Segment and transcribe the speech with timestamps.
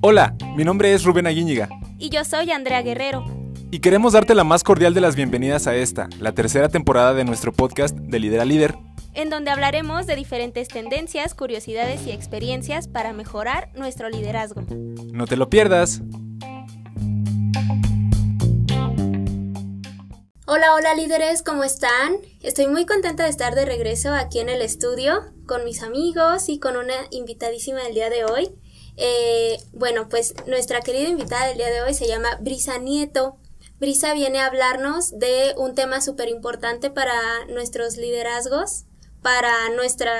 [0.00, 1.68] Hola, mi nombre es Rubén Aguíñiga.
[1.98, 3.24] Y yo soy Andrea Guerrero.
[3.70, 7.24] Y queremos darte la más cordial de las bienvenidas a esta, la tercera temporada de
[7.24, 8.76] nuestro podcast de Lidera Líder.
[9.12, 14.62] En donde hablaremos de diferentes tendencias, curiosidades y experiencias para mejorar nuestro liderazgo.
[15.12, 16.00] No te lo pierdas.
[20.46, 22.16] Hola, hola líderes, ¿cómo están?
[22.40, 26.60] Estoy muy contenta de estar de regreso aquí en el estudio con mis amigos y
[26.60, 28.50] con una invitadísima del día de hoy.
[28.96, 33.36] Eh, bueno, pues nuestra querida invitada del día de hoy se llama Brisa Nieto.
[33.80, 37.16] Brisa viene a hablarnos de un tema súper importante para
[37.46, 38.84] nuestros liderazgos,
[39.22, 40.10] para nuestro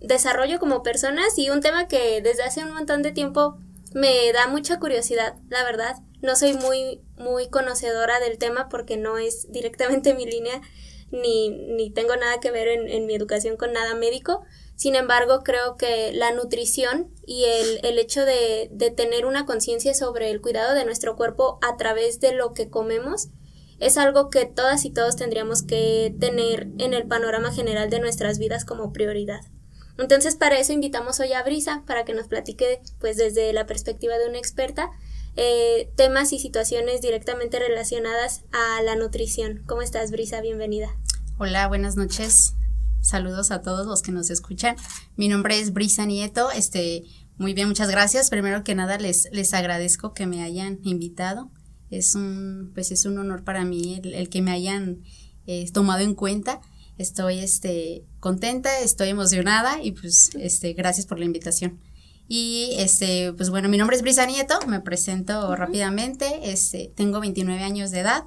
[0.00, 3.58] desarrollo como personas y un tema que desde hace un montón de tiempo
[3.94, 5.96] me da mucha curiosidad, la verdad.
[6.22, 10.60] No soy muy, muy conocedora del tema porque no es directamente mi línea,
[11.12, 14.42] ni, ni tengo nada que ver en, mi educación con nada médico,
[14.74, 19.94] sin embargo, creo que la nutrición y el, el hecho de, de tener una conciencia
[19.94, 23.28] sobre el cuidado de nuestro cuerpo a través de lo que comemos
[23.78, 28.38] es algo que todas y todos tendríamos que tener en el panorama general de nuestras
[28.38, 29.40] vidas como prioridad.
[29.98, 34.18] Entonces, para eso invitamos hoy a Brisa, para que nos platique, pues desde la perspectiva
[34.18, 34.90] de una experta,
[35.36, 39.62] eh, temas y situaciones directamente relacionadas a la nutrición.
[39.66, 40.40] ¿Cómo estás, Brisa?
[40.40, 40.96] Bienvenida.
[41.44, 42.54] Hola, buenas noches.
[43.00, 44.76] Saludos a todos los que nos escuchan.
[45.16, 46.52] Mi nombre es Brisa Nieto.
[46.52, 47.02] Este,
[47.36, 48.30] muy bien, muchas gracias.
[48.30, 51.50] Primero que nada les, les agradezco que me hayan invitado.
[51.90, 55.02] Es un, pues es un honor para mí el, que me hayan
[55.48, 56.60] eh, tomado en cuenta.
[56.96, 61.80] Estoy este, contenta, estoy emocionada y pues este, gracias por la invitación.
[62.28, 67.64] Y este, pues bueno, mi nombre es Brisa Nieto, me presento rápidamente, este, tengo 29
[67.64, 68.26] años de edad,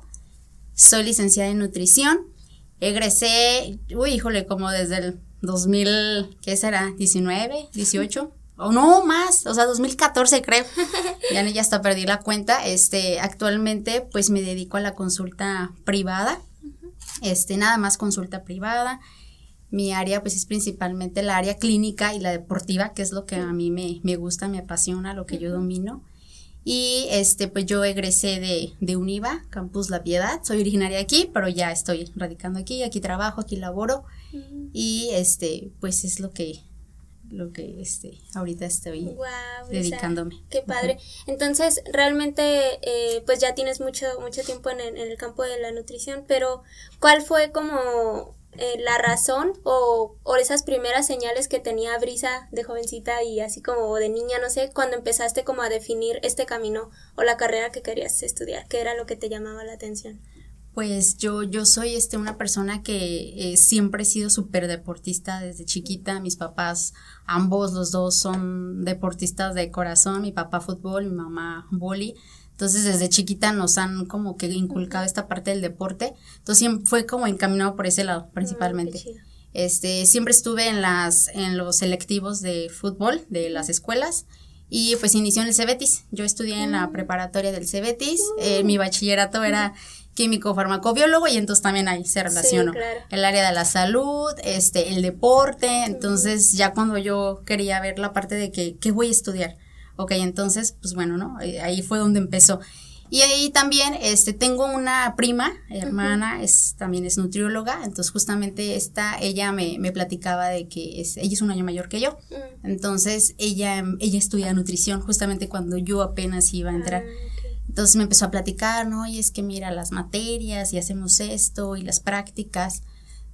[0.73, 2.34] soy licenciada en nutrición,
[2.79, 6.93] egresé, uy, híjole, como desde el 2000, ¿qué será?
[6.97, 10.65] 19, 18 o no más, o sea, 2014 creo.
[11.33, 12.65] ya ya hasta perdí la cuenta.
[12.65, 16.39] Este, actualmente pues me dedico a la consulta privada.
[17.21, 18.99] Este, nada más consulta privada.
[19.71, 23.35] Mi área pues es principalmente la área clínica y la deportiva, que es lo que
[23.35, 26.03] a mí me, me gusta, me apasiona, lo que yo domino.
[26.67, 30.41] Y este, pues yo egresé de, de UNIVA, Campus La Piedad.
[30.43, 34.03] Soy originaria de aquí, pero ya estoy radicando aquí, aquí trabajo, aquí laboro.
[34.73, 36.63] Y este, pues es lo que,
[37.29, 39.15] lo que este, ahorita estoy
[39.69, 40.43] dedicándome.
[40.49, 40.97] qué padre.
[41.27, 42.41] Entonces, realmente,
[42.81, 46.63] eh, pues ya tienes mucho, mucho tiempo en en el campo de la nutrición, pero
[46.99, 52.63] ¿cuál fue como eh, la razón o, o, esas primeras señales que tenía Brisa de
[52.63, 56.89] jovencita y así como de niña, no sé, cuando empezaste como a definir este camino
[57.15, 60.21] o la carrera que querías estudiar, qué era lo que te llamaba la atención?
[60.75, 65.63] Pues yo, yo soy este, una persona que eh, siempre he sido súper deportista desde
[65.63, 66.19] chiquita.
[66.19, 66.93] Mis papás,
[67.25, 70.21] ambos los dos son deportistas de corazón.
[70.21, 72.15] Mi papá fútbol, mi mamá boli.
[72.51, 76.13] Entonces, desde chiquita nos han como que inculcado esta parte del deporte.
[76.39, 79.01] Entonces, siempre fue como encaminado por ese lado, principalmente.
[79.53, 84.25] este, siempre estuve en las, en los selectivos de fútbol de las escuelas.
[84.69, 86.05] Y pues inició en el Cebetis.
[86.11, 86.91] Yo estudié en la mm.
[86.91, 88.19] preparatoria del Cebetis.
[88.39, 89.73] Eh, mi bachillerato era
[90.15, 92.71] químico farmacobiólogo y entonces también ahí se relacionó
[93.09, 98.13] el área de la salud, este, el deporte, entonces ya cuando yo quería ver la
[98.13, 99.57] parte de que, ¿qué voy a estudiar?
[99.97, 101.39] Ok, entonces, pues bueno, ¿no?
[101.41, 102.59] Eh, ahí fue donde empezó.
[103.09, 109.17] Y ahí también, este, tengo una prima, hermana, es, también es nutrióloga, entonces justamente esta,
[109.21, 112.65] ella me, me platicaba de que es, ella es un año mayor que yo, mm.
[112.65, 117.03] entonces ella, ella estudia nutrición justamente cuando yo apenas iba a entrar.
[117.05, 117.35] Ah,
[117.67, 119.05] entonces me empezó a platicar, ¿no?
[119.07, 122.83] Y es que mira las materias y hacemos esto y las prácticas.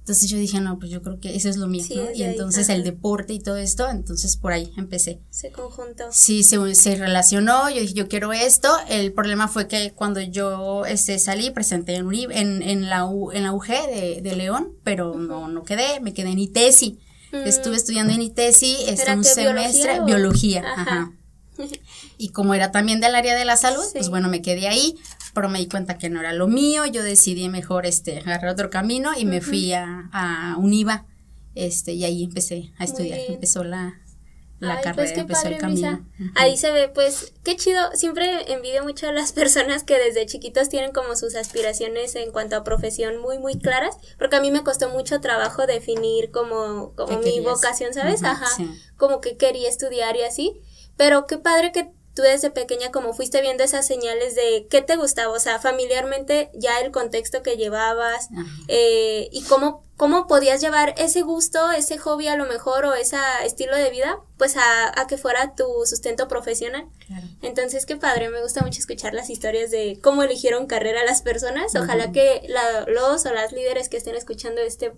[0.02, 2.10] Entonces yo dije, no, pues yo creo que eso es lo mío, ¿no?
[2.12, 5.20] Y entonces el deporte y todo esto, entonces por ahí empecé.
[5.30, 6.06] Se conjuntó.
[6.10, 8.68] Sí, se, se relacionó, yo dije, yo quiero esto.
[8.88, 13.52] El problema fue que cuando yo este, salí, presenté en, en, en, la, en la
[13.52, 16.98] UG de, de León, pero no, no quedé, me quedé en ITESI.
[17.30, 17.36] Mm.
[17.46, 21.12] Estuve estudiando en ITESI este, un semestre, biología, ajá.
[22.22, 24.94] Y como era también del área de la salud, pues bueno, me quedé ahí,
[25.34, 28.70] pero me di cuenta que no era lo mío, yo decidí mejor este agarrar otro
[28.70, 31.04] camino y me fui a, a UNIVA,
[31.56, 34.00] este, y ahí empecé a estudiar, empezó la,
[34.60, 36.08] la pues, carrera, empezó el camino.
[36.36, 40.68] Ahí se ve, pues, qué chido, siempre envidio mucho a las personas que desde chiquitos
[40.68, 44.62] tienen como sus aspiraciones en cuanto a profesión muy, muy claras, porque a mí me
[44.62, 48.22] costó mucho trabajo definir como, como mi vocación, ¿sabes?
[48.22, 48.46] Ajá,
[48.96, 50.60] como que quería estudiar y así,
[50.96, 54.96] pero qué padre que tú desde pequeña como fuiste viendo esas señales de qué te
[54.96, 58.28] gustaba, o sea, familiarmente ya el contexto que llevabas
[58.68, 63.16] eh, y cómo, cómo podías llevar ese gusto, ese hobby a lo mejor o ese
[63.44, 66.86] estilo de vida, pues a, a que fuera tu sustento profesional.
[67.40, 71.74] Entonces, qué padre, me gusta mucho escuchar las historias de cómo eligieron carrera las personas.
[71.76, 74.92] Ojalá que la, los o las líderes que estén escuchando este,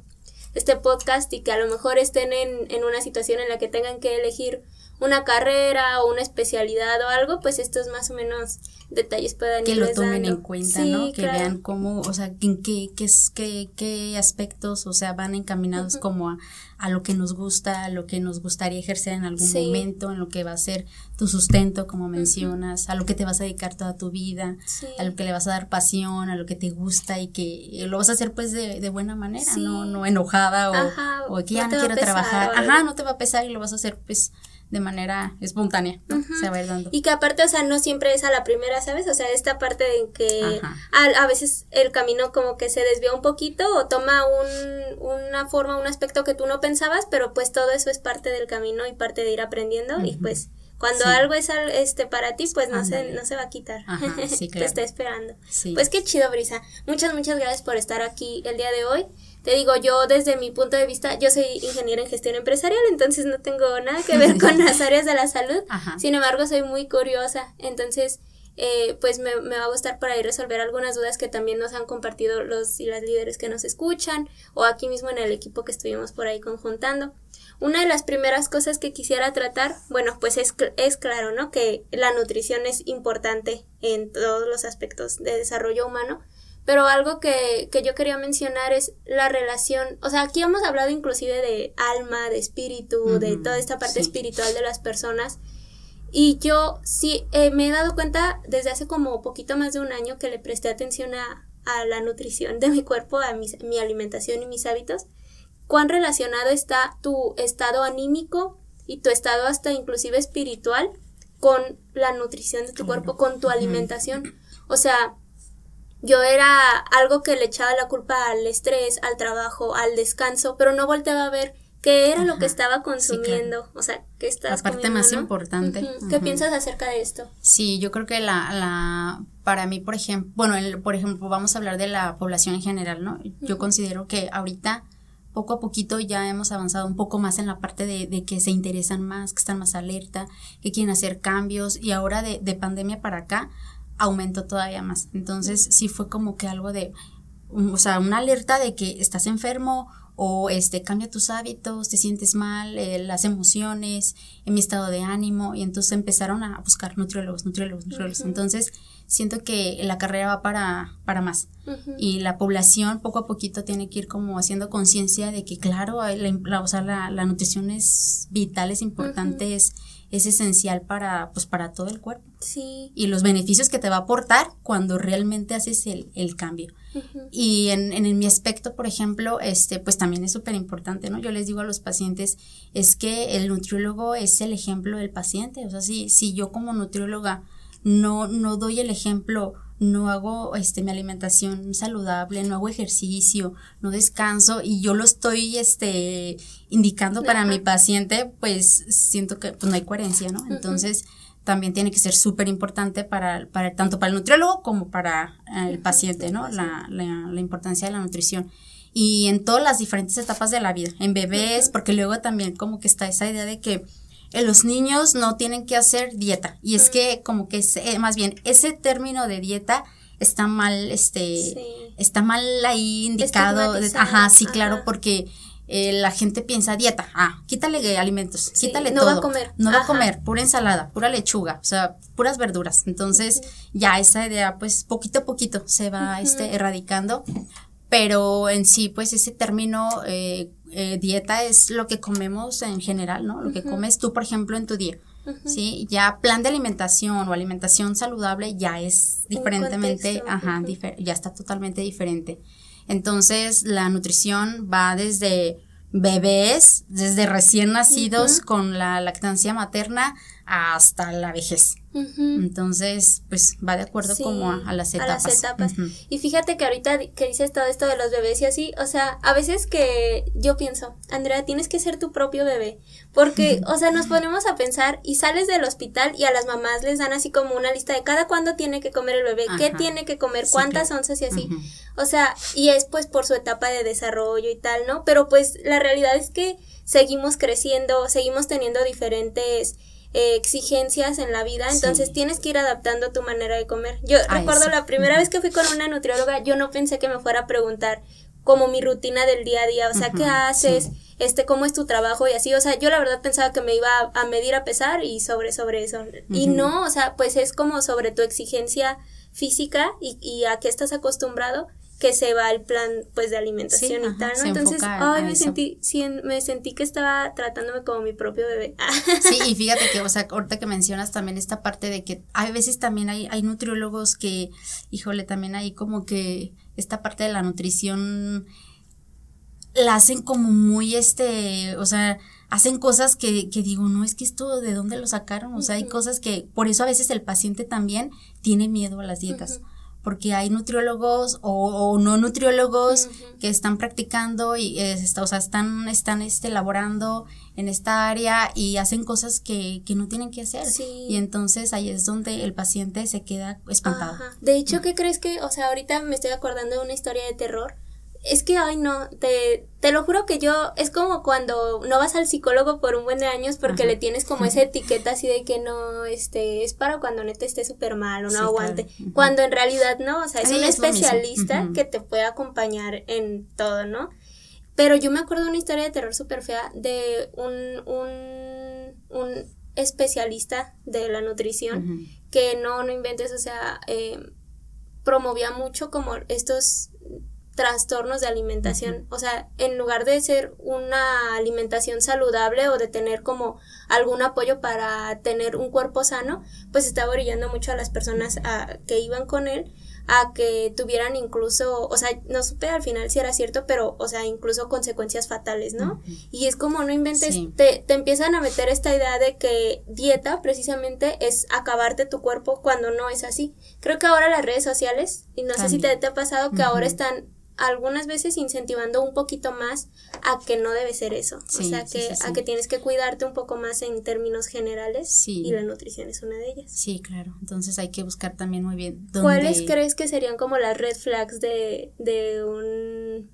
[0.55, 3.69] este podcast y que a lo mejor estén en, en una situación en la que
[3.69, 4.63] tengan que elegir
[5.01, 8.61] una carrera o una especialidad o algo, pues estos más o menos
[8.91, 11.13] detalles puedan que lo tomen en cuenta, ¿no?
[11.13, 15.97] Que vean cómo, o sea, en qué, qué, qué, qué aspectos, o sea, van encaminados
[15.97, 16.39] como a,
[16.79, 20.19] a, lo que nos gusta, a lo que nos gustaría ejercer en algún momento, en
[20.19, 20.87] lo que va a ser
[21.17, 24.57] tu sustento, como mencionas, a lo que te vas a dedicar toda tu vida,
[24.99, 27.87] a lo que le vas a dar pasión, a lo que te gusta y que
[27.89, 31.55] lo vas a hacer pues de, de buena manera, no, no enojada o, o que
[31.55, 33.99] ya no, quiero trabajar, ajá, no te va a pesar y lo vas a hacer
[33.99, 34.33] pues
[34.75, 36.01] de manera espontánea,
[36.41, 36.91] Se va a ir dando.
[36.93, 39.07] Y que aparte, o sea, no siempre es a la primera, ¿sabes?
[39.07, 40.61] O sea, esta parte de que
[40.93, 45.49] a, a, veces el camino como que se desvía un poquito o toma un, una
[45.49, 48.85] forma, un aspecto que tú no pensabas, pero pues todo eso es parte del camino
[48.85, 52.85] y parte de ir aprendiendo y pues cuando algo es este para ti, pues no
[52.85, 53.85] se, no se va a quitar.
[54.53, 55.35] Te está esperando.
[55.73, 56.63] Pues qué chido, Brisa.
[56.87, 59.07] Muchas, muchas gracias por estar aquí el día de hoy.
[59.45, 63.27] Te digo, yo desde mi punto de vista, yo soy ingeniera en gestión empresarial, entonces
[63.27, 65.63] no tengo nada que ver con las áreas de la salud.
[65.99, 67.55] Sin embargo, soy muy curiosa.
[67.59, 68.21] Entonces,
[68.57, 71.75] eh, pues me, me, va a gustar por ahí resolver algunas dudas que también nos
[71.75, 75.63] han compartido los y las líderes que nos escuchan o aquí mismo en el equipo
[75.65, 77.13] que estuvimos por ahí conjuntando.
[77.61, 81.51] Una de las primeras cosas que quisiera tratar, bueno, pues es, es claro, ¿no?
[81.51, 86.21] Que la nutrición es importante en todos los aspectos de desarrollo humano,
[86.65, 90.91] pero algo que, que, yo quería mencionar es la relación, o sea, aquí hemos hablado
[90.91, 95.39] inclusive de alma, de espíritu, de toda esta parte espiritual de las personas.
[96.11, 99.93] Y yo sí eh, me he dado cuenta desde hace como poquito más de un
[99.93, 104.43] año que le presté atención a, a la nutrición de mi cuerpo, a mi alimentación
[104.43, 105.07] y mis hábitos,
[105.67, 110.91] cuán relacionado está tu estado anímico y tu estado hasta inclusive espiritual
[111.41, 114.35] con la nutrición de tu cuerpo, con tu alimentación.
[114.69, 115.17] O sea,
[116.05, 116.71] yo era
[117.01, 121.25] algo que le echaba la culpa al estrés, al trabajo, al descanso, pero no volteaba
[121.25, 125.13] a ver qué era lo que estaba consumiendo, o sea, qué estás La parte más
[125.13, 125.87] importante.
[126.11, 127.29] ¿Qué piensas acerca de esto?
[127.41, 131.55] Sí, yo creo que la, la para mí, por ejemplo, bueno, el, por ejemplo, vamos
[131.55, 133.19] a hablar de la población en general, ¿no?
[133.41, 134.85] Yo considero que ahorita
[135.33, 138.41] poco a poquito ya hemos avanzado un poco más en la parte de, de, que
[138.41, 140.29] se interesan más, que están más alerta,
[140.63, 143.51] que quieren hacer cambios y ahora de, de pandemia para acá
[143.99, 145.09] aumentó todavía más.
[145.13, 146.93] Entonces sí fue como que algo de,
[147.51, 152.35] o sea, una alerta de que estás enfermo o este cambia tus hábitos, te sientes
[152.35, 154.15] mal, eh, las emociones,
[154.45, 158.21] en mi estado de ánimo y entonces empezaron a buscar nutriólogos, nutriólogos, nutriólogos.
[158.21, 158.73] Entonces
[159.07, 161.49] siento que la carrera va para, para más
[161.99, 166.01] y la población poco a poquito tiene que ir como haciendo conciencia de que claro,
[166.03, 169.75] la, o sea, la, la, nutrición es vital, es importante, es
[170.17, 172.25] es esencial para, pues, para todo el cuerpo.
[172.41, 172.93] Sí.
[172.95, 176.73] Y los beneficios que te va a aportar cuando realmente haces el, el cambio.
[177.33, 181.19] Y en, en, mi aspecto, por ejemplo, este, pues también es súper importante, ¿no?
[181.19, 182.39] Yo les digo a los pacientes,
[182.73, 185.67] es que el nutriólogo es el ejemplo del paciente.
[185.67, 187.43] O sea, si, si yo como nutrióloga
[187.85, 193.91] no, no doy el ejemplo no hago este mi alimentación saludable, no hago ejercicio, no
[193.91, 196.37] descanso y yo lo estoy este
[196.71, 200.45] indicando para mi paciente, pues siento que pues, no hay coherencia, ¿no?
[200.49, 201.05] Entonces,
[201.45, 205.79] también tiene que ser súper importante para, para tanto para el nutriólogo como para el
[205.79, 206.49] paciente, ¿no?
[206.49, 208.51] La, la, la importancia de la nutrición.
[208.97, 212.79] Y en todas las diferentes etapas de la vida, en bebés, porque luego también como
[212.79, 213.85] que está esa idea de que
[214.33, 216.59] los niños no tienen que hacer dieta.
[216.63, 219.85] Y es que como que es, eh, más bien ese término de dieta
[220.21, 221.55] está mal, este,
[221.97, 223.75] está mal ahí indicado.
[223.97, 225.27] Ajá, sí, claro, porque
[225.67, 229.07] eh, la gente piensa dieta, ah, quítale alimentos, quítale todo.
[229.07, 229.53] No va a comer.
[229.57, 232.83] No va a comer, pura ensalada, pura lechuga, o sea, puras verduras.
[232.87, 233.41] Entonces,
[233.73, 237.25] ya esa idea, pues, poquito a poquito se va, este, erradicando.
[237.95, 243.25] Pero en sí, pues, ese término, eh, eh, dieta es lo que comemos en general,
[243.25, 243.41] ¿no?
[243.41, 244.99] Lo que comes tú, por ejemplo, en tu día.
[245.45, 245.87] ¿Sí?
[245.89, 250.61] Ya plan de alimentación o alimentación saludable ya es diferentemente, ajá,
[250.99, 252.41] ya está totalmente diferente.
[252.89, 255.59] Entonces, la nutrición va desde
[255.93, 261.77] bebés, desde recién nacidos con la lactancia materna, hasta la vejez.
[261.95, 265.25] Entonces, pues va de acuerdo como a, las etapas.
[265.25, 265.73] A las etapas.
[266.09, 269.21] Y fíjate que ahorita que dices todo esto de los bebés y así, o sea,
[269.23, 272.79] a veces que yo pienso, Andrea, tienes que ser tu propio bebé.
[273.13, 276.83] Porque, o sea, nos ponemos a pensar y sales del hospital y a las mamás
[276.83, 279.71] les dan así como una lista de cada cuándo tiene que comer el bebé, qué
[279.71, 281.49] tiene que comer, cuántas onzas y así.
[281.97, 285.05] O sea, y es pues por su etapa de desarrollo y tal, ¿no?
[285.05, 289.77] Pero pues la realidad es que seguimos creciendo, seguimos teniendo diferentes
[290.15, 293.99] eh, exigencias en la vida, entonces tienes que ir adaptando tu manera de comer.
[294.05, 297.19] Yo recuerdo la primera vez que fui con una nutrióloga, yo no pensé que me
[297.19, 298.01] fuera a preguntar
[298.45, 300.91] como mi rutina del día a día, o sea, ¿qué haces?
[301.19, 303.75] Este, cómo es tu trabajo y así, o sea, yo la verdad pensaba que me
[303.75, 306.05] iba a, medir a pesar y sobre, sobre eso.
[306.31, 308.99] Y no, o sea, pues es como sobre tu exigencia
[309.33, 311.67] física y, y a qué estás acostumbrado
[311.99, 314.45] que se va el plan pues de alimentación y tal, ¿no?
[314.45, 315.79] Entonces, ay, me sentí,
[316.25, 318.75] me sentí que estaba tratándome como mi propio bebé.
[319.23, 322.53] sí, y fíjate que, o sea, ahorita que mencionas también esta parte de que hay
[322.53, 324.51] veces también hay, hay nutriólogos que,
[324.91, 328.47] híjole, también hay como que esta parte de la nutrición
[329.75, 332.19] la hacen como muy este, o sea,
[332.51, 335.77] hacen cosas que, que digo, no, es que esto de dónde lo sacaron, o sea,
[335.77, 338.11] hay cosas que, por eso a veces el paciente también
[338.43, 339.61] tiene miedo a las dietas
[340.05, 343.09] porque hay nutriólogos o, no nutriólogos
[343.41, 344.79] que están practicando y
[345.21, 347.25] o sea, están, están este, elaborando
[347.57, 350.67] en esta área y hacen cosas que, que no tienen que hacer.
[351.09, 354.19] Y entonces ahí es donde el paciente se queda espantado.
[354.41, 357.33] De hecho, ¿qué crees que, o sea, ahorita me estoy acordando de una historia de
[357.33, 357.75] terror
[358.25, 362.15] es que, ay, no, te, te lo juro que yo, es como cuando no vas
[362.15, 365.45] al psicólogo por un buen de años porque le tienes como esa etiqueta así de
[365.45, 368.87] que no, este, es para cuando neta esté súper mal o no aguante.
[369.13, 373.85] Cuando en realidad no, o sea, es un especialista que te puede acompañar en todo,
[373.85, 374.09] ¿no?
[374.75, 379.45] Pero yo me acuerdo de una historia de terror súper fea de un, un, un
[379.77, 384.19] especialista de la nutrición que no, no inventes, o sea, eh,
[385.05, 386.91] promovía mucho como estos
[387.55, 389.07] trastornos de alimentación.
[389.11, 393.59] O sea, en lugar de ser una alimentación saludable o de tener como
[393.89, 396.43] algún apoyo para tener un cuerpo sano,
[396.73, 399.73] pues estaba orillando mucho a las personas a, que iban con él
[400.07, 404.07] a que tuvieran incluso, o sea, no supe al final si era cierto, pero, o
[404.07, 406.03] sea, incluso consecuencias fatales, ¿no?
[406.31, 410.43] Y es como no inventes, te, te empiezan a meter esta idea de que dieta
[410.43, 413.55] precisamente es acabarte tu cuerpo cuando no es así.
[413.81, 416.87] Creo que ahora las redes sociales, y no sé si te, ha pasado que ahora
[416.87, 419.89] están algunas veces incentivando un poquito más
[420.23, 421.39] a que no debe ser eso.
[421.39, 425.51] o sea, que a que tienes que cuidarte un poco más en términos generales y
[425.53, 426.73] la nutrición es una de ellas.
[426.73, 427.35] Sí, claro.
[427.41, 429.21] Entonces hay que buscar también muy bien dónde...
[429.21, 433.31] ¿Cuáles crees que serían como las red flags de, de un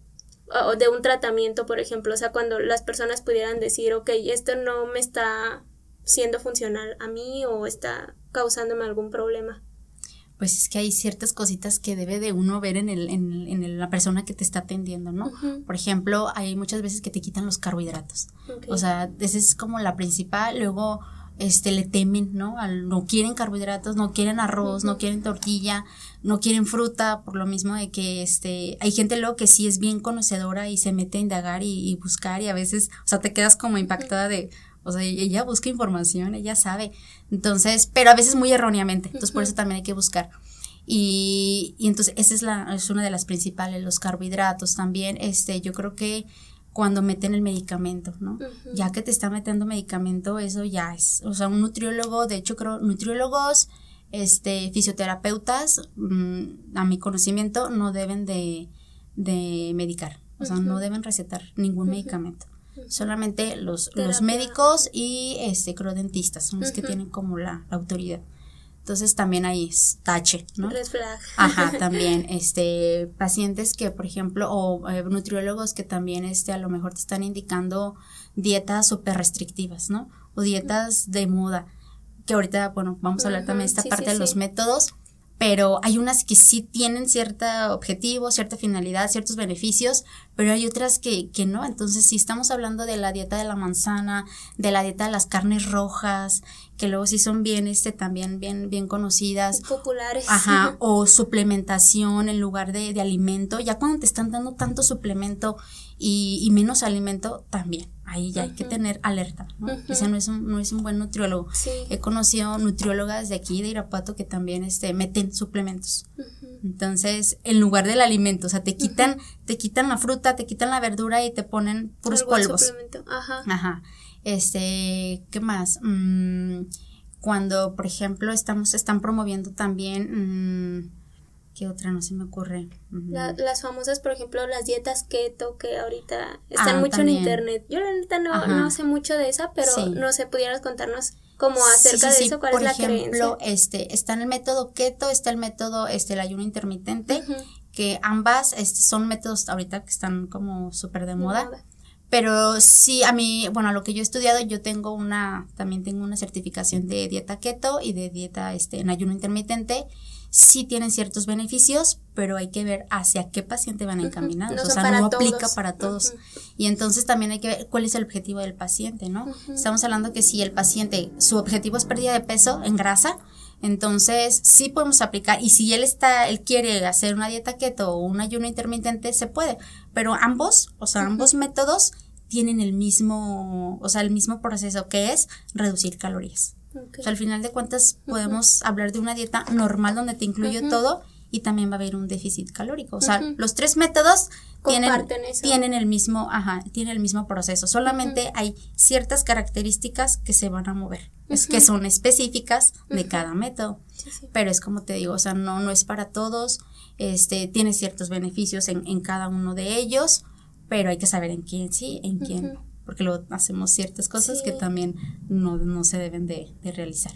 [0.65, 4.57] o de un tratamiento, por ejemplo, o sea, cuando las personas pudieran decir, ok, esto
[4.57, 5.65] no me está
[6.03, 9.63] siendo funcional a mí o está causándome algún problema
[10.41, 13.79] pues es que hay ciertas cositas que debe de uno ver en, el, en, en
[13.79, 15.31] la persona que te está atendiendo, ¿no?
[15.67, 18.29] Por ejemplo, hay muchas veces que te quitan los carbohidratos.
[18.67, 20.59] O sea, esa es como la principal.
[20.59, 21.01] Luego,
[21.39, 22.57] este, le temen, ¿no?
[22.69, 25.85] no quieren carbohidratos, no quieren arroz, no quieren tortilla,
[26.23, 29.79] no quieren fruta, por lo mismo de que, este, hay gente luego que sí es
[29.79, 33.35] bien conocedora y se mete a indagar y, buscar y a veces, o sea, te
[33.35, 34.49] quedas como impactada de,
[34.83, 36.93] o sea, ella busca información, ella sabe.
[37.31, 39.09] Entonces, pero a veces muy erróneamente.
[39.09, 40.31] Entonces, por eso también hay que buscar.
[40.87, 45.19] Y, y entonces, esa es, la, es una de las principales, los carbohidratos también.
[45.21, 46.27] Este, yo creo que
[46.73, 48.39] cuando meten el medicamento, ¿no?
[48.75, 51.23] Ya que te está metiendo medicamento, eso ya es.
[51.25, 53.69] O sea, un nutriólogo, de hecho, creo, nutriólogos,
[54.13, 58.69] este, fisioterapeutas, mm, a mi conocimiento, no deben de,
[59.17, 60.21] de medicar.
[60.39, 62.47] O sea, no deben recetar ningún medicamento
[62.89, 68.21] solamente los, los médicos y este crodentistas son los que tienen como la, autoridad.
[68.79, 70.71] Entonces también hay es tache, ¿no?
[71.37, 76.71] Ajá, también, este, pacientes que, por ejemplo, o eh, nutriólogos que también, este, a lo
[76.71, 77.95] mejor te están indicando
[78.35, 80.09] dietas súper restrictivas, ¿no?
[80.35, 81.67] O dietas de moda,
[82.27, 84.95] que ahorita, bueno, vamos a hablar también de esta parte de los métodos,
[85.41, 90.05] pero hay unas que sí tienen cierto objetivo, cierta finalidad, ciertos beneficios,
[90.37, 91.65] pero hay otras que, que no.
[91.65, 94.27] Entonces, si estamos hablando de la dieta de la manzana,
[94.59, 96.43] de la dieta de las carnes rojas,
[96.77, 99.63] que luego sí son bien, este, también bien, bien conocidas.
[99.63, 100.27] Populares.
[100.29, 105.57] Ajá, o suplementación en lugar de, de alimento, ya cuando te están dando tanto suplemento
[105.97, 109.69] y, y menos alimento, también ahí ya hay que tener alerta, ¿no?
[109.89, 111.49] Ese no es un, no es un buen nutriólogo.
[111.89, 116.07] He conocido nutriólogas de aquí, de Irapuato, que también este, meten suplementos.
[116.65, 120.71] Entonces, en lugar del alimento, o sea, te quitan, te quitan la fruta, te quitan
[120.71, 122.75] la verdura y te ponen puros polvos.
[123.07, 123.43] Ajá.
[123.47, 123.83] Ajá.
[124.25, 125.79] Este, ¿qué más?
[125.83, 126.63] Mm,
[127.21, 131.00] cuando, por ejemplo, estamos, están promoviendo también, mm,
[131.55, 132.69] ¿qué otra no se me ocurre?
[132.91, 137.65] las famosas, por ejemplo, las dietas keto que ahorita están ah, mucho en internet.
[137.69, 141.61] Yo la neta no, no, sé mucho de esa, pero no sé, pudieras contarnos como
[141.75, 145.39] acerca de eso, cuál es la ejemplo, este, está en el método keto, está el
[145.39, 147.23] método, este, el ayuno intermitente,
[147.73, 151.51] que ambas este, son métodos ahorita que están como súper de, moda.
[152.11, 155.85] Pero sí, a mí, bueno, a lo que yo he estudiado, yo tengo una, también
[155.85, 159.87] tengo una certificación de dieta keto y de dieta este, en ayuno intermitente
[160.31, 164.69] sí tienen ciertos beneficios, pero hay que ver hacia qué paciente van encaminados.
[164.69, 166.15] o sea, no aplica para todos.
[166.57, 169.27] Y entonces también hay que ver cuál es el objetivo del paciente, ¿no?
[169.53, 173.19] Estamos hablando que si el paciente, su objetivo es pérdida de peso en grasa,
[173.61, 175.43] entonces sí podemos aplicar.
[175.43, 179.27] Y si él está, él quiere hacer una dieta keto o un ayuno intermitente, se
[179.27, 179.59] puede.
[179.93, 181.93] Pero ambos, o sea, ambos métodos
[182.29, 186.55] tienen el mismo, o sea, el mismo proceso que es reducir calorías.
[186.75, 190.63] O sea, al final de cuentas podemos hablar de una dieta normal donde te incluye
[190.69, 192.97] todo y también va a haber un déficit calórico.
[192.97, 194.31] O sea, los tres métodos
[194.65, 194.91] tienen,
[195.43, 197.67] tienen el mismo, ajá, tienen el mismo proceso.
[197.67, 203.35] Solamente hay ciertas características que se van a mover, es que son específicas de cada
[203.35, 203.81] método.
[204.33, 206.61] Pero es como te digo, o sea, no, no es para todos,
[206.99, 210.25] este, tiene ciertos beneficios en, en cada uno de ellos,
[210.69, 214.43] pero hay que saber en quién sí, en quién no porque luego hacemos ciertas cosas
[214.43, 214.97] que también
[215.29, 217.13] no, se deben de, realizar.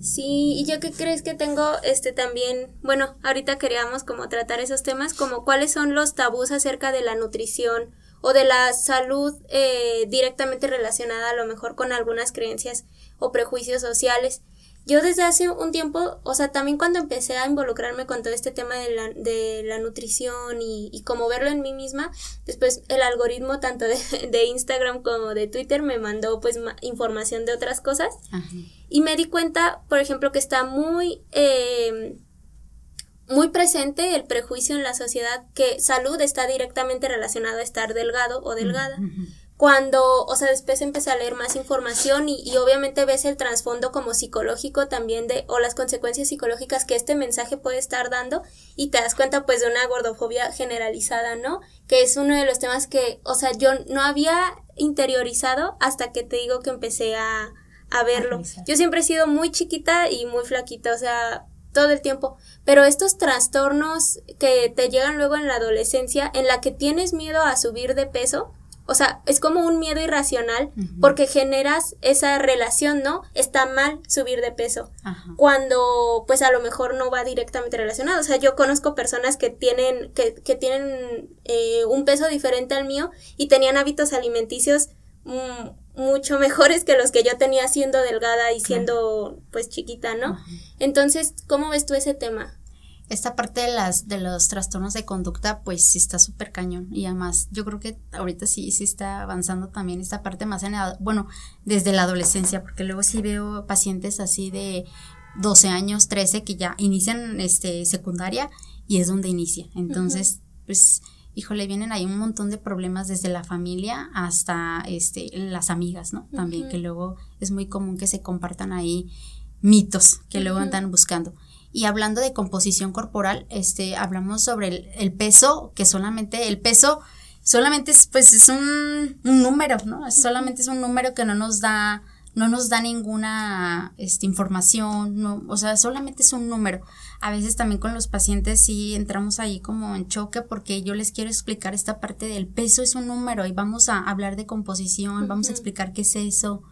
[0.00, 4.84] Sí, y yo que crees que tengo este también, bueno, ahorita queríamos como tratar esos
[4.84, 10.06] temas, como cuáles son los tabús acerca de la nutrición o de la salud eh,
[10.06, 12.84] directamente relacionada a lo mejor con algunas creencias
[13.18, 14.42] o prejuicios sociales.
[14.86, 18.52] Yo desde hace un tiempo, o sea, también cuando empecé a involucrarme con todo este
[18.52, 22.12] tema de la, de la nutrición y, y como verlo en mí misma,
[22.44, 23.96] después el algoritmo tanto de,
[24.30, 28.14] de Instagram como de Twitter me mandó pues información de otras cosas.
[28.88, 31.22] Y me di cuenta, por ejemplo, que está muy...
[31.32, 32.16] Eh,
[33.28, 38.40] muy presente el prejuicio en la sociedad que salud está directamente relacionado a estar delgado
[38.44, 38.98] o delgada
[39.56, 43.90] cuando, o sea, después empecé a leer más información y, y, obviamente ves el trasfondo
[43.90, 48.42] como psicológico también de, o las consecuencias psicológicas que este mensaje puede estar dando
[48.76, 51.60] y te das cuenta pues de una gordofobia generalizada, ¿no?
[51.88, 54.38] Que es uno de los temas que, o sea, yo no había
[54.76, 57.54] interiorizado hasta que te digo que empecé a,
[57.90, 58.42] a verlo.
[58.66, 62.84] yo siempre he sido muy chiquita y muy flaquita, o sea, todo el tiempo, pero
[62.84, 67.56] estos trastornos que te llegan luego en la adolescencia, en la que tienes miedo a
[67.56, 68.52] subir de peso,
[68.86, 70.70] o sea, es como un miedo irracional
[71.00, 73.22] porque generas esa relación, ¿no?
[73.34, 74.90] Está mal subir de peso.
[75.36, 78.20] Cuando pues a lo mejor no va directamente relacionado.
[78.20, 82.86] O sea, yo conozco personas que tienen, que, que tienen eh, un peso diferente al
[82.86, 84.90] mío y tenían hábitos alimenticios
[85.24, 90.38] mm, mucho mejores que los que yo tenía siendo delgada y siendo pues chiquita, ¿no?
[90.78, 92.56] Entonces, ¿cómo ves tú ese tema?
[93.08, 96.88] Esta parte de las de los trastornos de conducta pues sí está súper cañón.
[96.90, 100.74] Y además yo creo que ahorita sí sí está avanzando también esta parte más en
[101.00, 101.28] bueno
[101.64, 104.84] desde la adolescencia porque luego sí veo pacientes así de
[105.40, 108.50] 12 años 13 que ya inician este secundaria
[108.88, 109.66] y es donde inicia.
[109.74, 111.02] Entonces pues
[111.34, 116.28] híjole vienen ahí un montón de problemas desde la familia hasta este las amigas no
[116.32, 119.12] también que luego es muy común que se compartan ahí
[119.60, 121.34] mitos que luego andan buscando
[121.72, 127.00] y hablando de composición corporal, este, hablamos sobre el, peso, que solamente el peso
[127.42, 130.10] solamente es, pues, es un, número, ¿no?
[130.10, 132.02] Solamente es un número que no nos da,
[132.34, 136.80] no nos da ninguna este, información, no, o sea, solamente es un número.
[137.20, 141.12] A veces también con los pacientes sí entramos ahí como en choque porque yo les
[141.12, 145.28] quiero explicar esta parte del peso es un número y vamos a hablar de composición,
[145.28, 146.62] vamos a explicar qué es eso,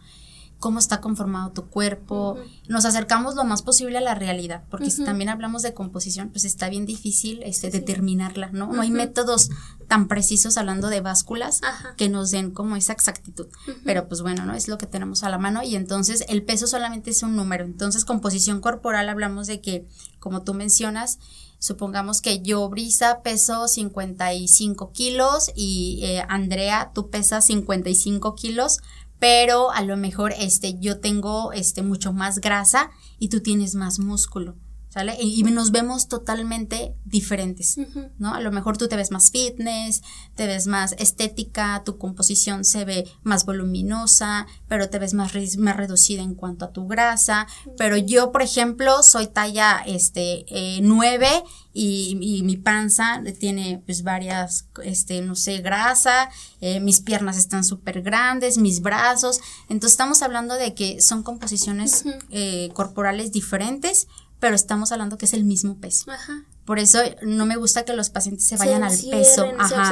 [0.65, 5.03] cómo está conformado tu cuerpo, nos acercamos lo más posible a la realidad, porque si
[5.03, 8.73] también hablamos de composición, pues está bien difícil este, determinarla, ¿no?
[8.73, 9.51] No hay métodos
[9.87, 11.61] tan precisos hablando de básculas
[11.97, 13.45] que nos den como esa exactitud,
[13.83, 14.55] pero pues bueno, ¿no?
[14.55, 17.63] Es lo que tenemos a la mano y entonces el peso solamente es un número,
[17.63, 21.19] entonces composición corporal hablamos de que, como tú mencionas,
[21.59, 28.79] supongamos que yo, Brisa, peso 55 kilos y eh, Andrea, tú pesas 55 kilos,
[29.25, 33.97] pero a lo mejor este yo tengo este mucho más grasa y tú tienes más
[33.97, 34.55] músculo.
[34.95, 35.17] ¿Sale?
[35.19, 37.77] Y, nos vemos totalmente diferentes,
[38.17, 38.33] ¿no?
[38.33, 40.01] A lo mejor tú te ves más fitness,
[40.35, 45.75] te ves más estética, tu composición se ve más voluminosa, pero te ves más, más
[45.75, 47.45] reducida en cuanto a tu grasa,
[47.77, 51.27] pero yo, por ejemplo, soy talla, este, eh, 9
[51.73, 56.29] y, mi panza tiene pues varias, este, no sé, grasa,
[56.61, 62.05] eh, mis piernas están súper grandes, mis brazos, entonces estamos hablando de que son composiciones
[62.29, 64.07] eh, corporales diferentes,
[64.45, 66.11] pero estamos hablando que es el mismo peso.
[66.11, 66.43] Ajá.
[66.65, 69.43] Por eso no me gusta que los pacientes se vayan al peso.
[69.57, 69.91] Ajá.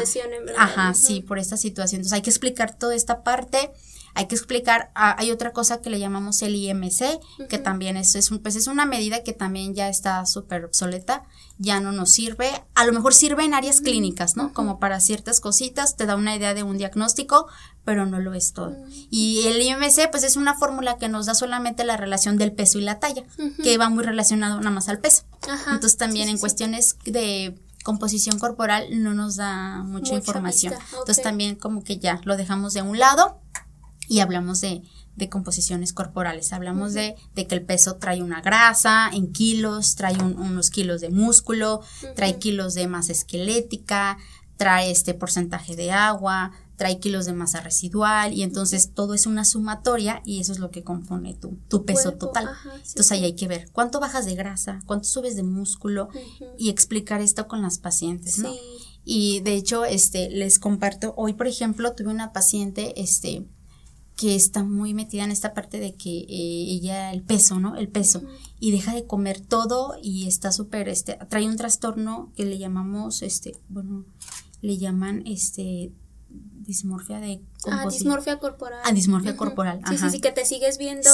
[0.60, 2.02] Ajá, sí, por esta situación.
[2.02, 3.72] Entonces hay que explicar toda esta parte.
[4.14, 8.14] Hay que explicar, ah, hay otra cosa que le llamamos el IMC, que también es,
[8.14, 11.24] es, un, pues es una medida que también ya está súper obsoleta,
[11.58, 14.54] ya no nos sirve, a lo mejor sirve en áreas clínicas, ¿no?
[14.54, 17.48] Como para ciertas cositas, te da una idea de un diagnóstico,
[17.86, 18.76] pero no lo es todo.
[19.10, 22.80] Y el IMC, pues es una fórmula que nos da solamente la relación del peso
[22.80, 23.24] y la talla,
[23.62, 25.24] que va muy relacionado nada más al peso.
[25.68, 30.74] Entonces también en cuestiones de composición corporal no nos da mucha, información.
[30.92, 33.42] Entonces también como que ya lo dejamos de un lado
[34.08, 34.84] y hablamos de,
[35.16, 36.54] de composiciones corporales.
[36.54, 41.10] Hablamos de, de, que el peso trae una grasa en kilos, trae unos kilos de
[41.10, 41.82] músculo,
[42.16, 44.18] trae kilos de masa esquelética,
[44.58, 49.46] trae este porcentaje de agua, trae kilos de masa residual y entonces todo es una
[49.46, 52.50] sumatoria y eso es lo que compone tu, tu peso total.
[52.74, 56.10] entonces ahí hay que ver cuánto bajas de grasa, cuánto subes de músculo
[56.58, 58.52] y explicar esto con las pacientes, ¿no?
[59.06, 63.46] Y de hecho, este, les comparto, hoy por ejemplo tuve una paciente, este,
[64.16, 67.76] que está muy metida en esta parte de que eh, ella, el peso, ¿no?
[67.76, 68.22] El peso.
[68.60, 73.22] Y deja de comer todo y está súper, este, trae un trastorno que le llamamos,
[73.22, 74.06] este, bueno,
[74.62, 75.92] le llaman, este,
[76.64, 78.80] dismorfia de Ah, dismorfia corporal.
[78.84, 79.82] Ah, dismorfia corporal.
[79.88, 81.10] Sí, sí, sí, que te sigues viendo,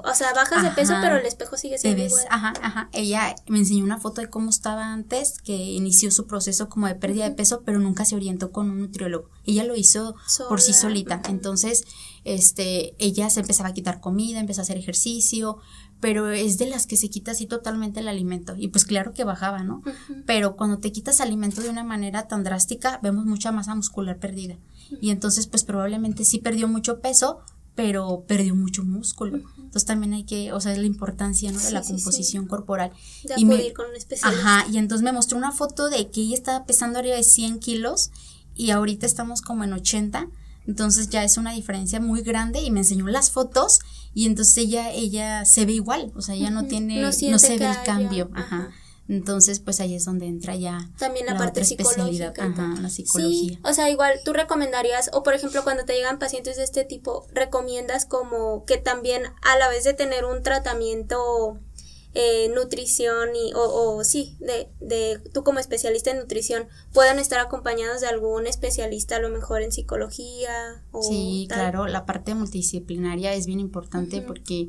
[0.00, 2.24] o sea, bajas de peso, pero el espejo sigue siendo igual.
[2.30, 2.88] Ajá, ajá.
[2.92, 6.94] Ella me enseñó una foto de cómo estaba antes, que inició su proceso como de
[6.96, 9.28] pérdida de peso, pero nunca se orientó con un nutriólogo.
[9.44, 10.16] Ella lo hizo
[10.48, 11.22] por sí solita.
[11.28, 11.84] Entonces,
[12.24, 15.58] este, ella se empezaba a quitar comida, empezó a hacer ejercicio,
[16.00, 18.54] pero es de las que se quita así totalmente el alimento.
[18.56, 19.82] Y pues claro que bajaba, ¿no?
[20.26, 24.56] Pero cuando te quitas alimento de una manera tan drástica, vemos mucha masa muscular perdida.
[25.00, 27.40] Y entonces, pues probablemente sí perdió mucho peso,
[27.74, 29.40] pero perdió mucho músculo.
[29.56, 31.58] Entonces también hay que, o sea, es la importancia, ¿no?
[31.58, 32.92] De la composición corporal.
[33.24, 34.60] De y me, con un especialista.
[34.60, 37.60] Ajá, y entonces me mostró una foto de que ella estaba pesando arriba de 100
[37.60, 38.10] kilos
[38.54, 40.28] y ahorita estamos como en 80.
[40.66, 43.80] Entonces ya es una diferencia muy grande y me enseñó las fotos
[44.14, 47.66] y entonces ella, ella se ve igual, o sea, ella no tiene, no, se ve
[47.66, 48.30] el cambio.
[48.34, 48.70] Ajá.
[49.12, 52.32] Entonces, pues ahí es donde entra ya también la, parte psicológica.
[52.38, 53.56] Ajá, la psicología.
[53.56, 56.84] Sí, o sea, igual tú recomendarías, o por ejemplo, cuando te llegan pacientes de este
[56.84, 61.58] tipo, recomiendas como que también a la vez de tener un tratamiento
[62.14, 67.38] eh, nutrición y, o, o sí, de, de tú como especialista en nutrición, puedan estar
[67.38, 73.34] acompañados de algún especialista a lo mejor en psicología o Sí, claro, la parte multidisciplinaria
[73.34, 74.68] es bien importante porque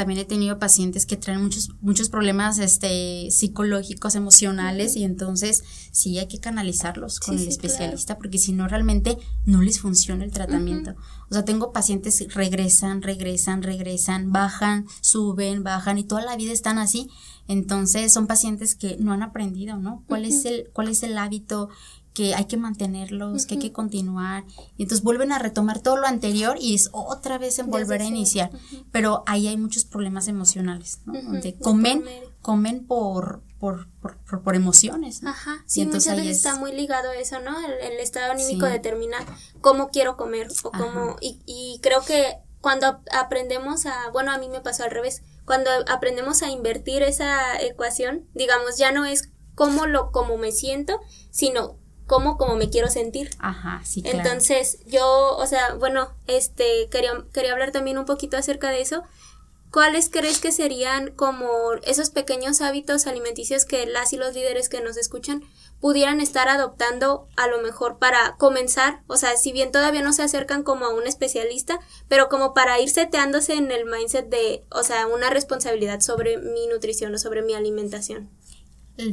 [0.00, 6.18] también he tenido pacientes que traen muchos, muchos problemas este, psicológicos, emocionales, y entonces sí
[6.18, 10.94] hay que canalizarlos con el especialista, porque si no realmente no les funciona el tratamiento.
[11.28, 16.52] O sea, tengo pacientes que regresan, regresan, regresan, bajan, suben, bajan, y toda la vida
[16.52, 17.10] están así.
[17.46, 20.02] Entonces son pacientes que no han aprendido, ¿no?
[20.08, 21.68] ¿Cuál es el, cuál es el hábito
[22.14, 24.44] que hay que mantenerlos, que hay que continuar.
[24.76, 28.04] Y entonces vuelven a retomar todo lo anterior y es otra vez en volver a
[28.04, 28.50] iniciar.
[28.90, 31.20] Pero ahí hay muchos problemas emocionales, ¿no?
[31.22, 32.04] Donde comen,
[32.42, 35.22] comen por, por, por, por, emociones.
[35.24, 37.56] Ajá, sí, muchas veces está muy ligado a eso, ¿no?
[37.60, 39.18] El, estado anímico determina
[39.60, 41.16] cómo quiero comer o cómo...
[41.20, 44.10] Y, y creo que cuando aprendemos a...
[44.10, 45.22] Bueno, a mí me pasó al revés.
[45.44, 51.00] Cuando aprendemos a invertir esa ecuación, digamos, ya no es cómo lo como me siento,
[51.30, 51.79] sino
[52.10, 53.30] cómo como me quiero sentir.
[53.38, 54.18] Ajá, sí, claro.
[54.18, 59.04] Entonces, yo, o sea, bueno, este, quería, quería hablar también un poquito acerca de eso.
[59.70, 61.48] ¿Cuáles crees que serían como
[61.84, 65.44] esos pequeños hábitos alimenticios que las y los líderes que nos escuchan
[65.80, 69.02] pudieran estar adoptando a lo mejor para comenzar?
[69.06, 72.80] O sea, si bien todavía no se acercan como a un especialista, pero como para
[72.80, 77.42] ir seteándose en el mindset de, o sea, una responsabilidad sobre mi nutrición o sobre
[77.42, 78.30] mi alimentación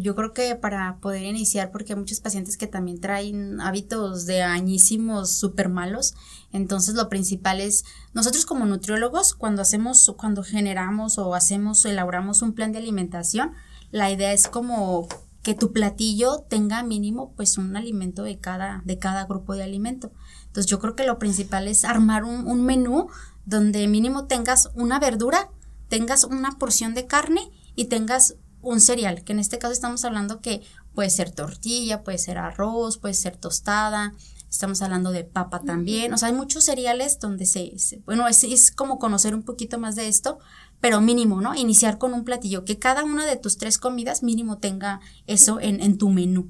[0.01, 4.43] yo creo que para poder iniciar, porque hay muchos pacientes que también traen hábitos de
[4.43, 6.15] añísimos súper malos,
[6.51, 12.53] entonces lo principal es, nosotros como nutriólogos, cuando hacemos, cuando generamos o hacemos, elaboramos un
[12.53, 13.53] plan de alimentación,
[13.91, 15.07] la idea es como
[15.43, 20.11] que tu platillo tenga mínimo pues un alimento de cada, de cada grupo de alimento.
[20.47, 23.07] Entonces yo creo que lo principal es armar un menú
[23.45, 25.49] donde mínimo tengas una verdura,
[25.87, 30.41] tengas una porción de carne y tengas un cereal, que en este caso estamos hablando
[30.41, 30.61] que
[30.93, 34.13] puede ser tortilla, puede ser arroz, puede ser tostada,
[34.49, 37.73] estamos hablando de papa también, o sea, hay muchos cereales donde se,
[38.05, 40.39] bueno, es, es, como conocer un poquito más de esto,
[40.79, 41.55] pero mínimo, ¿no?
[41.55, 45.81] Iniciar con un platillo, que cada una de tus tres comidas mínimo tenga eso en,
[45.81, 46.49] en tu menú.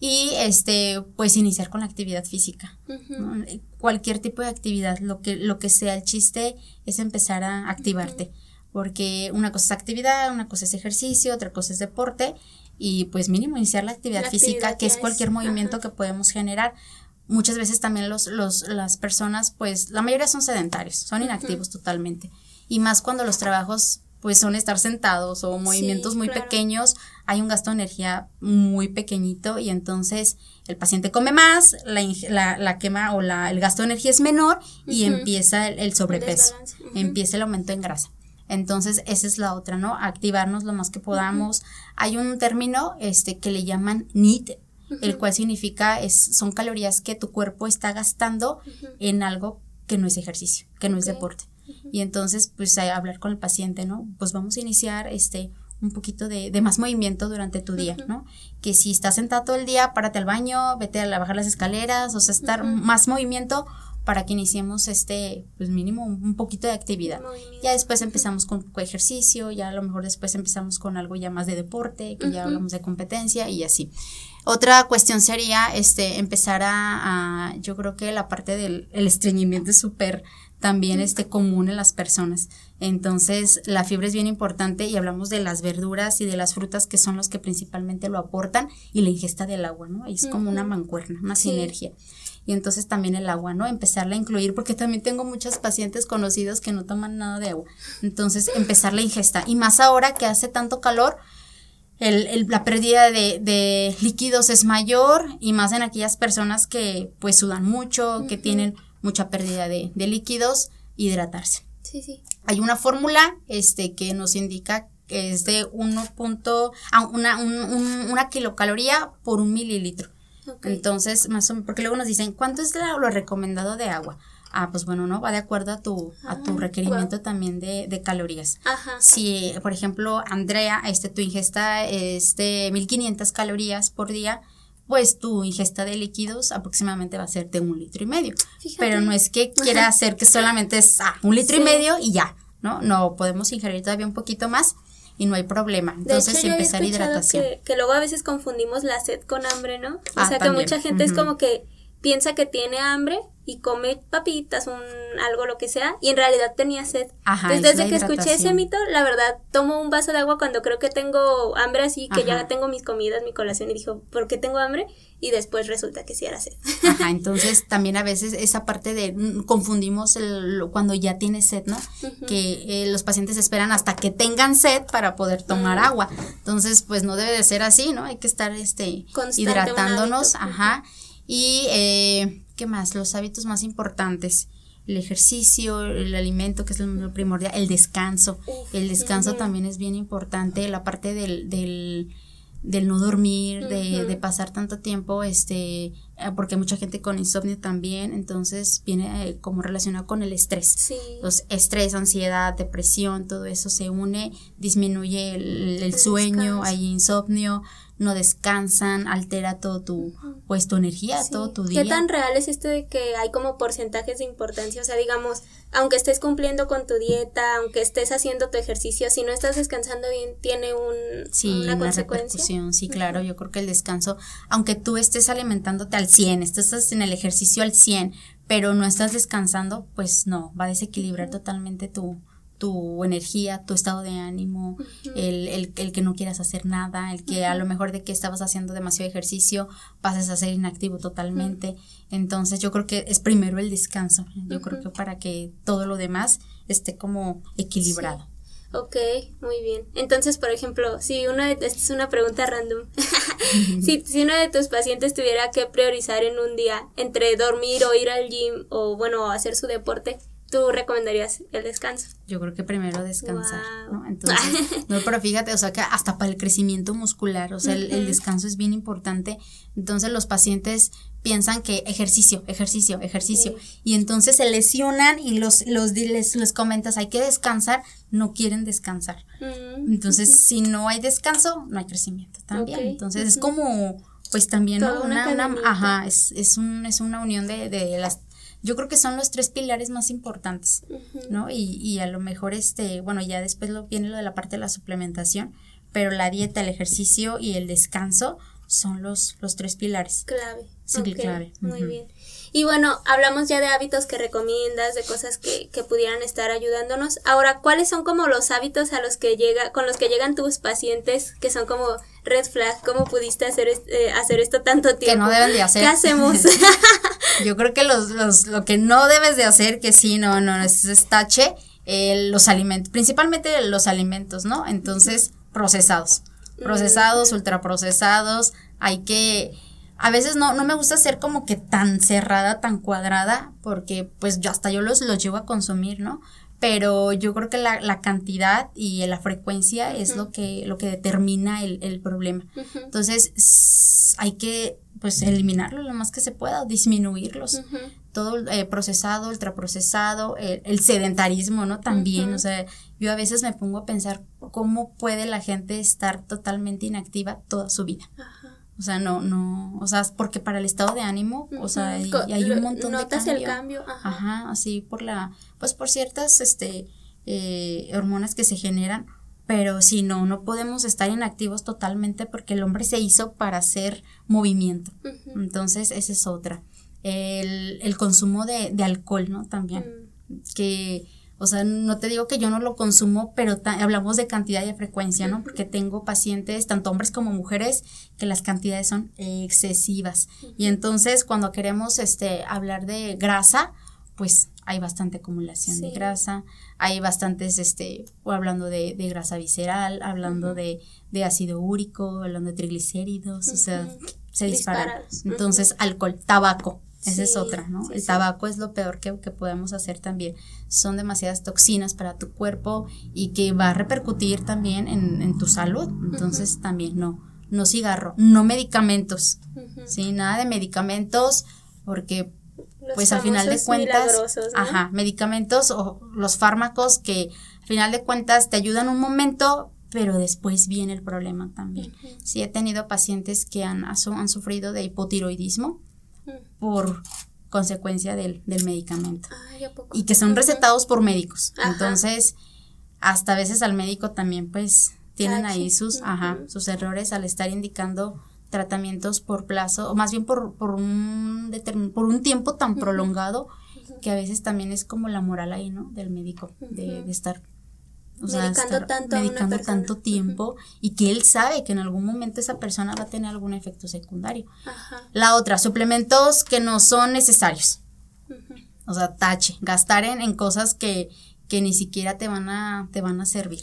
[0.00, 2.78] Y este, pues iniciar con la actividad física.
[3.78, 8.32] Cualquier tipo de actividad, lo que, lo que sea el chiste es empezar a activarte.
[8.74, 12.34] Porque una cosa es actividad, una cosa es ejercicio, otra cosa es deporte.
[12.76, 16.74] Y pues mínimo iniciar la actividad física, que es cualquier movimiento que podemos generar.
[17.28, 22.32] Muchas veces también los, los, las personas, pues la mayoría son sedentarios, son inactivos totalmente.
[22.66, 27.46] Y más cuando los trabajos pues son estar sentados o movimientos muy pequeños, hay un
[27.46, 33.20] gasto de energía muy pequeñito y entonces el paciente come más, la, la, quema o
[33.20, 36.56] la, el gasto de energía es menor y empieza el, sobrepeso,
[36.96, 38.10] empieza el aumento en grasa.
[38.48, 39.94] Entonces, esa es la otra, ¿no?
[39.94, 41.62] Activarnos lo más que podamos.
[41.96, 44.58] Hay un término este, que le llaman NEAT,
[45.00, 48.60] el cual significa es, son calorías que tu cuerpo está gastando
[49.00, 51.44] en algo que no es ejercicio, que no es deporte.
[51.90, 54.06] Y entonces, pues, a hablar con el paciente, ¿no?
[54.18, 58.24] Pues vamos a iniciar este un poquito de, de más movimiento durante tu día, ¿no?
[58.62, 62.14] Que si estás sentado todo el día, párate al baño, vete a bajar las escaleras,
[62.14, 63.66] o sea, estar más movimiento
[64.04, 67.22] para que iniciemos este, pues mínimo un, poquito de actividad.
[67.62, 71.46] Ya después empezamos con ejercicio, ya a lo mejor después empezamos con algo ya más
[71.46, 73.90] de deporte, que ya hablamos de competencia y así.
[74.44, 79.70] Otra cuestión sería este empezar a, a yo creo que la parte del el estreñimiento
[79.70, 80.22] es súper
[80.64, 82.48] también este común en las personas.
[82.80, 86.86] Entonces, la fibra es bien importante y hablamos de las verduras y de las frutas
[86.86, 90.06] que son los que principalmente lo aportan y la ingesta del agua, ¿no?
[90.06, 91.92] es como una mancuerna, una sinergia.
[92.46, 93.66] Y entonces también el agua, ¿no?
[93.66, 97.64] Empezarla a incluir, porque también tengo muchos pacientes conocidos que no toman nada de agua.
[98.02, 99.44] Entonces, empezar la ingesta.
[99.46, 101.16] Y más ahora que hace tanto calor,
[101.98, 107.36] el, la pérdida de, de, líquidos es mayor y más en aquellas personas que pues
[107.36, 111.66] sudan mucho, que tienen mucha pérdida de, líquidos, hidratarse.
[111.82, 112.22] Sí, sí.
[112.46, 116.02] Hay una fórmula este, que nos indica que es de 1.
[116.92, 120.13] Ah, una, una kilocaloría por un mililitro.
[120.62, 124.18] Entonces, más o menos, porque luego nos dicen, ¿cuánto es lo recomendado de agua?
[124.52, 127.88] Ah, pues bueno, no, va de acuerdo a tu, a tu ah, requerimiento también de,
[127.88, 128.60] de, calorías.
[128.64, 128.92] Ajá.
[129.00, 134.42] Si, por ejemplo, Andrea, este, tu ingesta es de 1500 calorías por día,
[134.86, 138.34] pues tu ingesta de líquidos aproximadamente va a ser de un litro y medio.
[138.78, 142.12] Pero no es que quiera hacer que solamente es ah, un litro y medio y
[142.12, 142.80] ya, ¿no?
[142.80, 144.76] No, podemos ingerir todavía un poquito más
[145.16, 145.94] y no hay problema.
[145.96, 147.44] Entonces, empezar hidratación.
[147.64, 149.96] Que, luego a veces confundimos la sed con hambre, ¿no?
[149.96, 151.64] O ah, sea, que mucha gente es como que
[152.00, 154.80] piensa que tiene hambre y come papitas, un
[155.20, 157.06] algo lo que sea, y en realidad tenía sed.
[157.26, 160.78] Entonces, desde que escuché ese mito, la verdad, tomo un vaso de agua cuando creo
[160.78, 164.38] que tengo hambre, así que ya tengo mis comidas, mi colación, y dijo, ¿por qué
[164.38, 164.86] tengo hambre?
[165.24, 166.52] Y después resulta que sí era sed.
[166.86, 171.64] Ajá, entonces también a veces esa parte de mm, confundimos el, cuando ya tiene sed,
[171.64, 171.78] ¿no?
[172.26, 176.10] Que eh, los pacientes esperan hasta que tengan sed para poder tomar agua.
[176.38, 178.04] Entonces, pues no debe de ser así, ¿no?
[178.04, 179.06] Hay que estar este
[179.36, 180.84] hidratándonos, ajá.
[181.26, 182.94] Y eh, ¿Qué más?
[182.94, 184.48] Los hábitos más importantes.
[184.86, 188.38] El ejercicio, el alimento, que es lo primordial, el descanso.
[188.72, 192.14] el descanso también es bien importante, la parte del, del,
[192.64, 195.92] del no dormir, de, de, pasar tanto tiempo, este, eh,
[196.34, 200.74] porque hay mucha gente con insomnio también, entonces viene eh, como relacionado con el estrés.
[200.78, 200.96] Sí.
[201.22, 207.62] Los estrés, ansiedad, depresión, todo eso se une, disminuye el, sueño, hay insomnio,
[207.96, 210.14] no descansan, altera todo tu,
[210.48, 211.82] pues tu energía, todo tu día.
[211.82, 214.82] ¿Qué tan real es esto de que hay como porcentajes de importancia?
[214.82, 219.22] O sea, digamos, aunque estés cumpliendo con tu dieta, aunque estés haciendo tu ejercicio, si
[219.22, 222.44] no estás descansando bien, tiene un, sí, una, consecuencia.
[222.72, 224.16] Sí, claro, yo creo que el descanso,
[224.48, 228.12] aunque tú estés alimentándote al 100, estás en el ejercicio al 100,
[228.48, 232.18] pero no estás descansando, pues no, va a desequilibrar totalmente tu,
[232.64, 234.78] tu energía, tu estado de ánimo,
[235.14, 238.10] el, el, el, que no quieras hacer nada, el que a lo mejor de que
[238.10, 239.68] estabas haciendo demasiado ejercicio
[240.00, 241.76] pases a ser inactivo totalmente.
[242.10, 245.98] Entonces yo creo que es primero el descanso, yo creo que para que todo lo
[245.98, 248.30] demás esté como equilibrado.
[248.72, 248.96] Ok,
[249.42, 249.86] muy bien.
[249.94, 252.88] Entonces, por ejemplo, si uno de, esta es una pregunta random,
[253.82, 257.92] si, si uno de tus pacientes tuviera que priorizar en un día entre dormir o
[257.92, 260.18] ir al gym o bueno, hacer su deporte,
[260.54, 262.06] tú recomendarías el descanso?
[262.28, 264.06] Yo creo que primero descansar, ¿no?
[264.06, 264.38] Entonces,
[264.88, 268.46] no, pero fíjate, o sea, que hasta para el crecimiento muscular, o sea, el, descanso
[268.46, 269.36] es bien importante.
[269.74, 275.90] Entonces, los pacientes piensan que ejercicio, ejercicio, ejercicio, y entonces se lesionan y los, los
[275.90, 279.26] les, les comentas, hay que descansar, no quieren descansar.
[279.88, 282.78] Entonces, si no hay descanso, no hay crecimiento también.
[282.78, 287.68] Entonces, es como, pues también, una, una, ajá, es, es, un, es una unión de,
[287.68, 288.20] de las
[288.64, 290.84] yo creo que son los tres pilares más importantes,
[291.28, 291.50] ¿no?
[291.50, 294.56] Y, y, a lo mejor, este, bueno, ya después lo, viene lo de la parte
[294.56, 295.54] de la suplementación,
[295.92, 300.24] pero la dieta, el ejercicio y el descanso son los, los tres pilares.
[300.24, 300.66] Clave.
[300.86, 301.52] Sí, clave.
[301.60, 302.08] Muy bien.
[302.52, 307.20] Y bueno, hablamos ya de hábitos que recomiendas, de cosas que, que, pudieran estar ayudándonos.
[307.26, 310.58] Ahora, ¿cuáles son como los hábitos a los que llega, con los que llegan tus
[310.58, 311.86] pacientes que son como
[312.24, 312.80] red flag?
[312.84, 315.12] ¿Cómo pudiste hacer, eh, hacer esto tanto tiempo?
[315.12, 315.82] Que no deben de hacer.
[315.82, 316.38] ¿Qué hacemos?
[317.44, 320.62] Yo creo que los, los, lo que no debes de hacer, que sí, no, no,
[320.62, 321.54] es, es tache,
[321.86, 324.66] eh, los alimentos, principalmente los alimentos, ¿no?
[324.66, 326.22] Entonces, procesados.
[326.56, 329.52] Procesados, ultraprocesados, hay que
[329.96, 334.40] a veces no, no me gusta ser como que tan cerrada, tan cuadrada, porque pues
[334.40, 336.20] yo hasta yo los, los llevo a consumir, ¿no?
[336.64, 340.86] Pero yo creo que la, la cantidad y la frecuencia es lo que, lo que
[340.86, 342.46] determina el, el problema.
[342.82, 347.60] Entonces, hay que pues eliminarlo lo más que se pueda, disminuirlos.
[348.12, 351.80] Todo eh, procesado, ultraprocesado, el, el, sedentarismo, ¿no?
[351.80, 352.64] También, o sea,
[352.98, 357.68] yo a veces me pongo a pensar cómo puede la gente estar totalmente inactiva toda
[357.68, 358.10] su vida.
[358.78, 362.10] O sea, no, no, o sea, porque para el estado de ánimo, o sea, y,
[362.32, 363.32] hay un montón de cambio.
[363.32, 364.08] el cambio, ajá.
[364.08, 364.50] ajá.
[364.50, 366.88] así por la, pues por ciertas, este,
[367.26, 369.06] eh, hormonas que se generan,
[369.46, 374.02] pero si no, no podemos estar inactivos totalmente porque el hombre se hizo para hacer
[374.26, 374.90] movimiento.
[375.34, 376.62] Entonces, esa es otra.
[377.02, 379.46] El, el consumo de, de alcohol, ¿no?
[379.46, 380.34] También, mm.
[380.54, 381.06] que
[381.44, 384.66] o sea, no te digo que yo no lo consumo, pero hablamos de cantidad y
[384.66, 385.42] de frecuencia, ¿no?
[385.42, 387.84] Porque tengo pacientes, tanto hombres como mujeres,
[388.16, 390.28] que las cantidades son excesivas.
[390.56, 393.72] Y entonces, cuando queremos este, hablar de grasa,
[394.16, 396.44] pues hay bastante acumulación de grasa,
[396.78, 400.80] hay bastantes, este, hablando de, de grasa visceral, hablando de,
[401.10, 403.86] de, ácido úrico, hablando de triglicéridos, o sea,
[404.32, 405.02] se dispara.
[405.24, 407.90] Entonces, alcohol, tabaco, esa es otra, ¿no?
[407.90, 410.34] el tabaco es lo peor que, que, podemos hacer también.
[410.68, 415.46] Son demasiadas toxinas para tu cuerpo y que va a repercutir también en, en tu
[415.46, 415.88] salud.
[415.88, 419.38] Entonces también no, no cigarro, no medicamentos,
[419.86, 420.12] ¿sí?
[420.12, 421.44] Nada de medicamentos
[421.84, 422.32] porque
[422.94, 428.50] pues al final de cuentas, ajá, medicamentos o los fármacos que al final de cuentas
[428.50, 431.92] te ayudan un momento, pero después viene el problema también.
[432.22, 435.80] Sí, he tenido pacientes que han, han sufrido de hipotiroidismo
[436.58, 437.02] por
[437.50, 439.28] consecuencia del, medicamento.
[439.92, 441.54] y que son recetados por médicos.
[441.64, 442.34] Entonces,
[443.00, 447.50] hasta a veces al médico también pues tienen ahí sus, ajá, sus errores al estar
[447.50, 451.52] indicando tratamientos por plazo, o más bien por, por, un,
[451.94, 453.48] por un tiempo tan prolongado
[454.00, 455.90] que a veces también es como la moral ahí, ¿no?
[455.92, 457.42] Del médico, de, de estar
[458.24, 462.58] o medicando tanto medicando tanto tiempo y que él sabe que en algún momento esa
[462.58, 464.46] persona va a tener algún efecto secundario.
[465.12, 467.80] La otra, suplementos que no son necesarios.
[468.86, 471.08] O sea, tache, gastar en, en cosas que,
[471.48, 473.62] que ni siquiera te van a, te van a servir.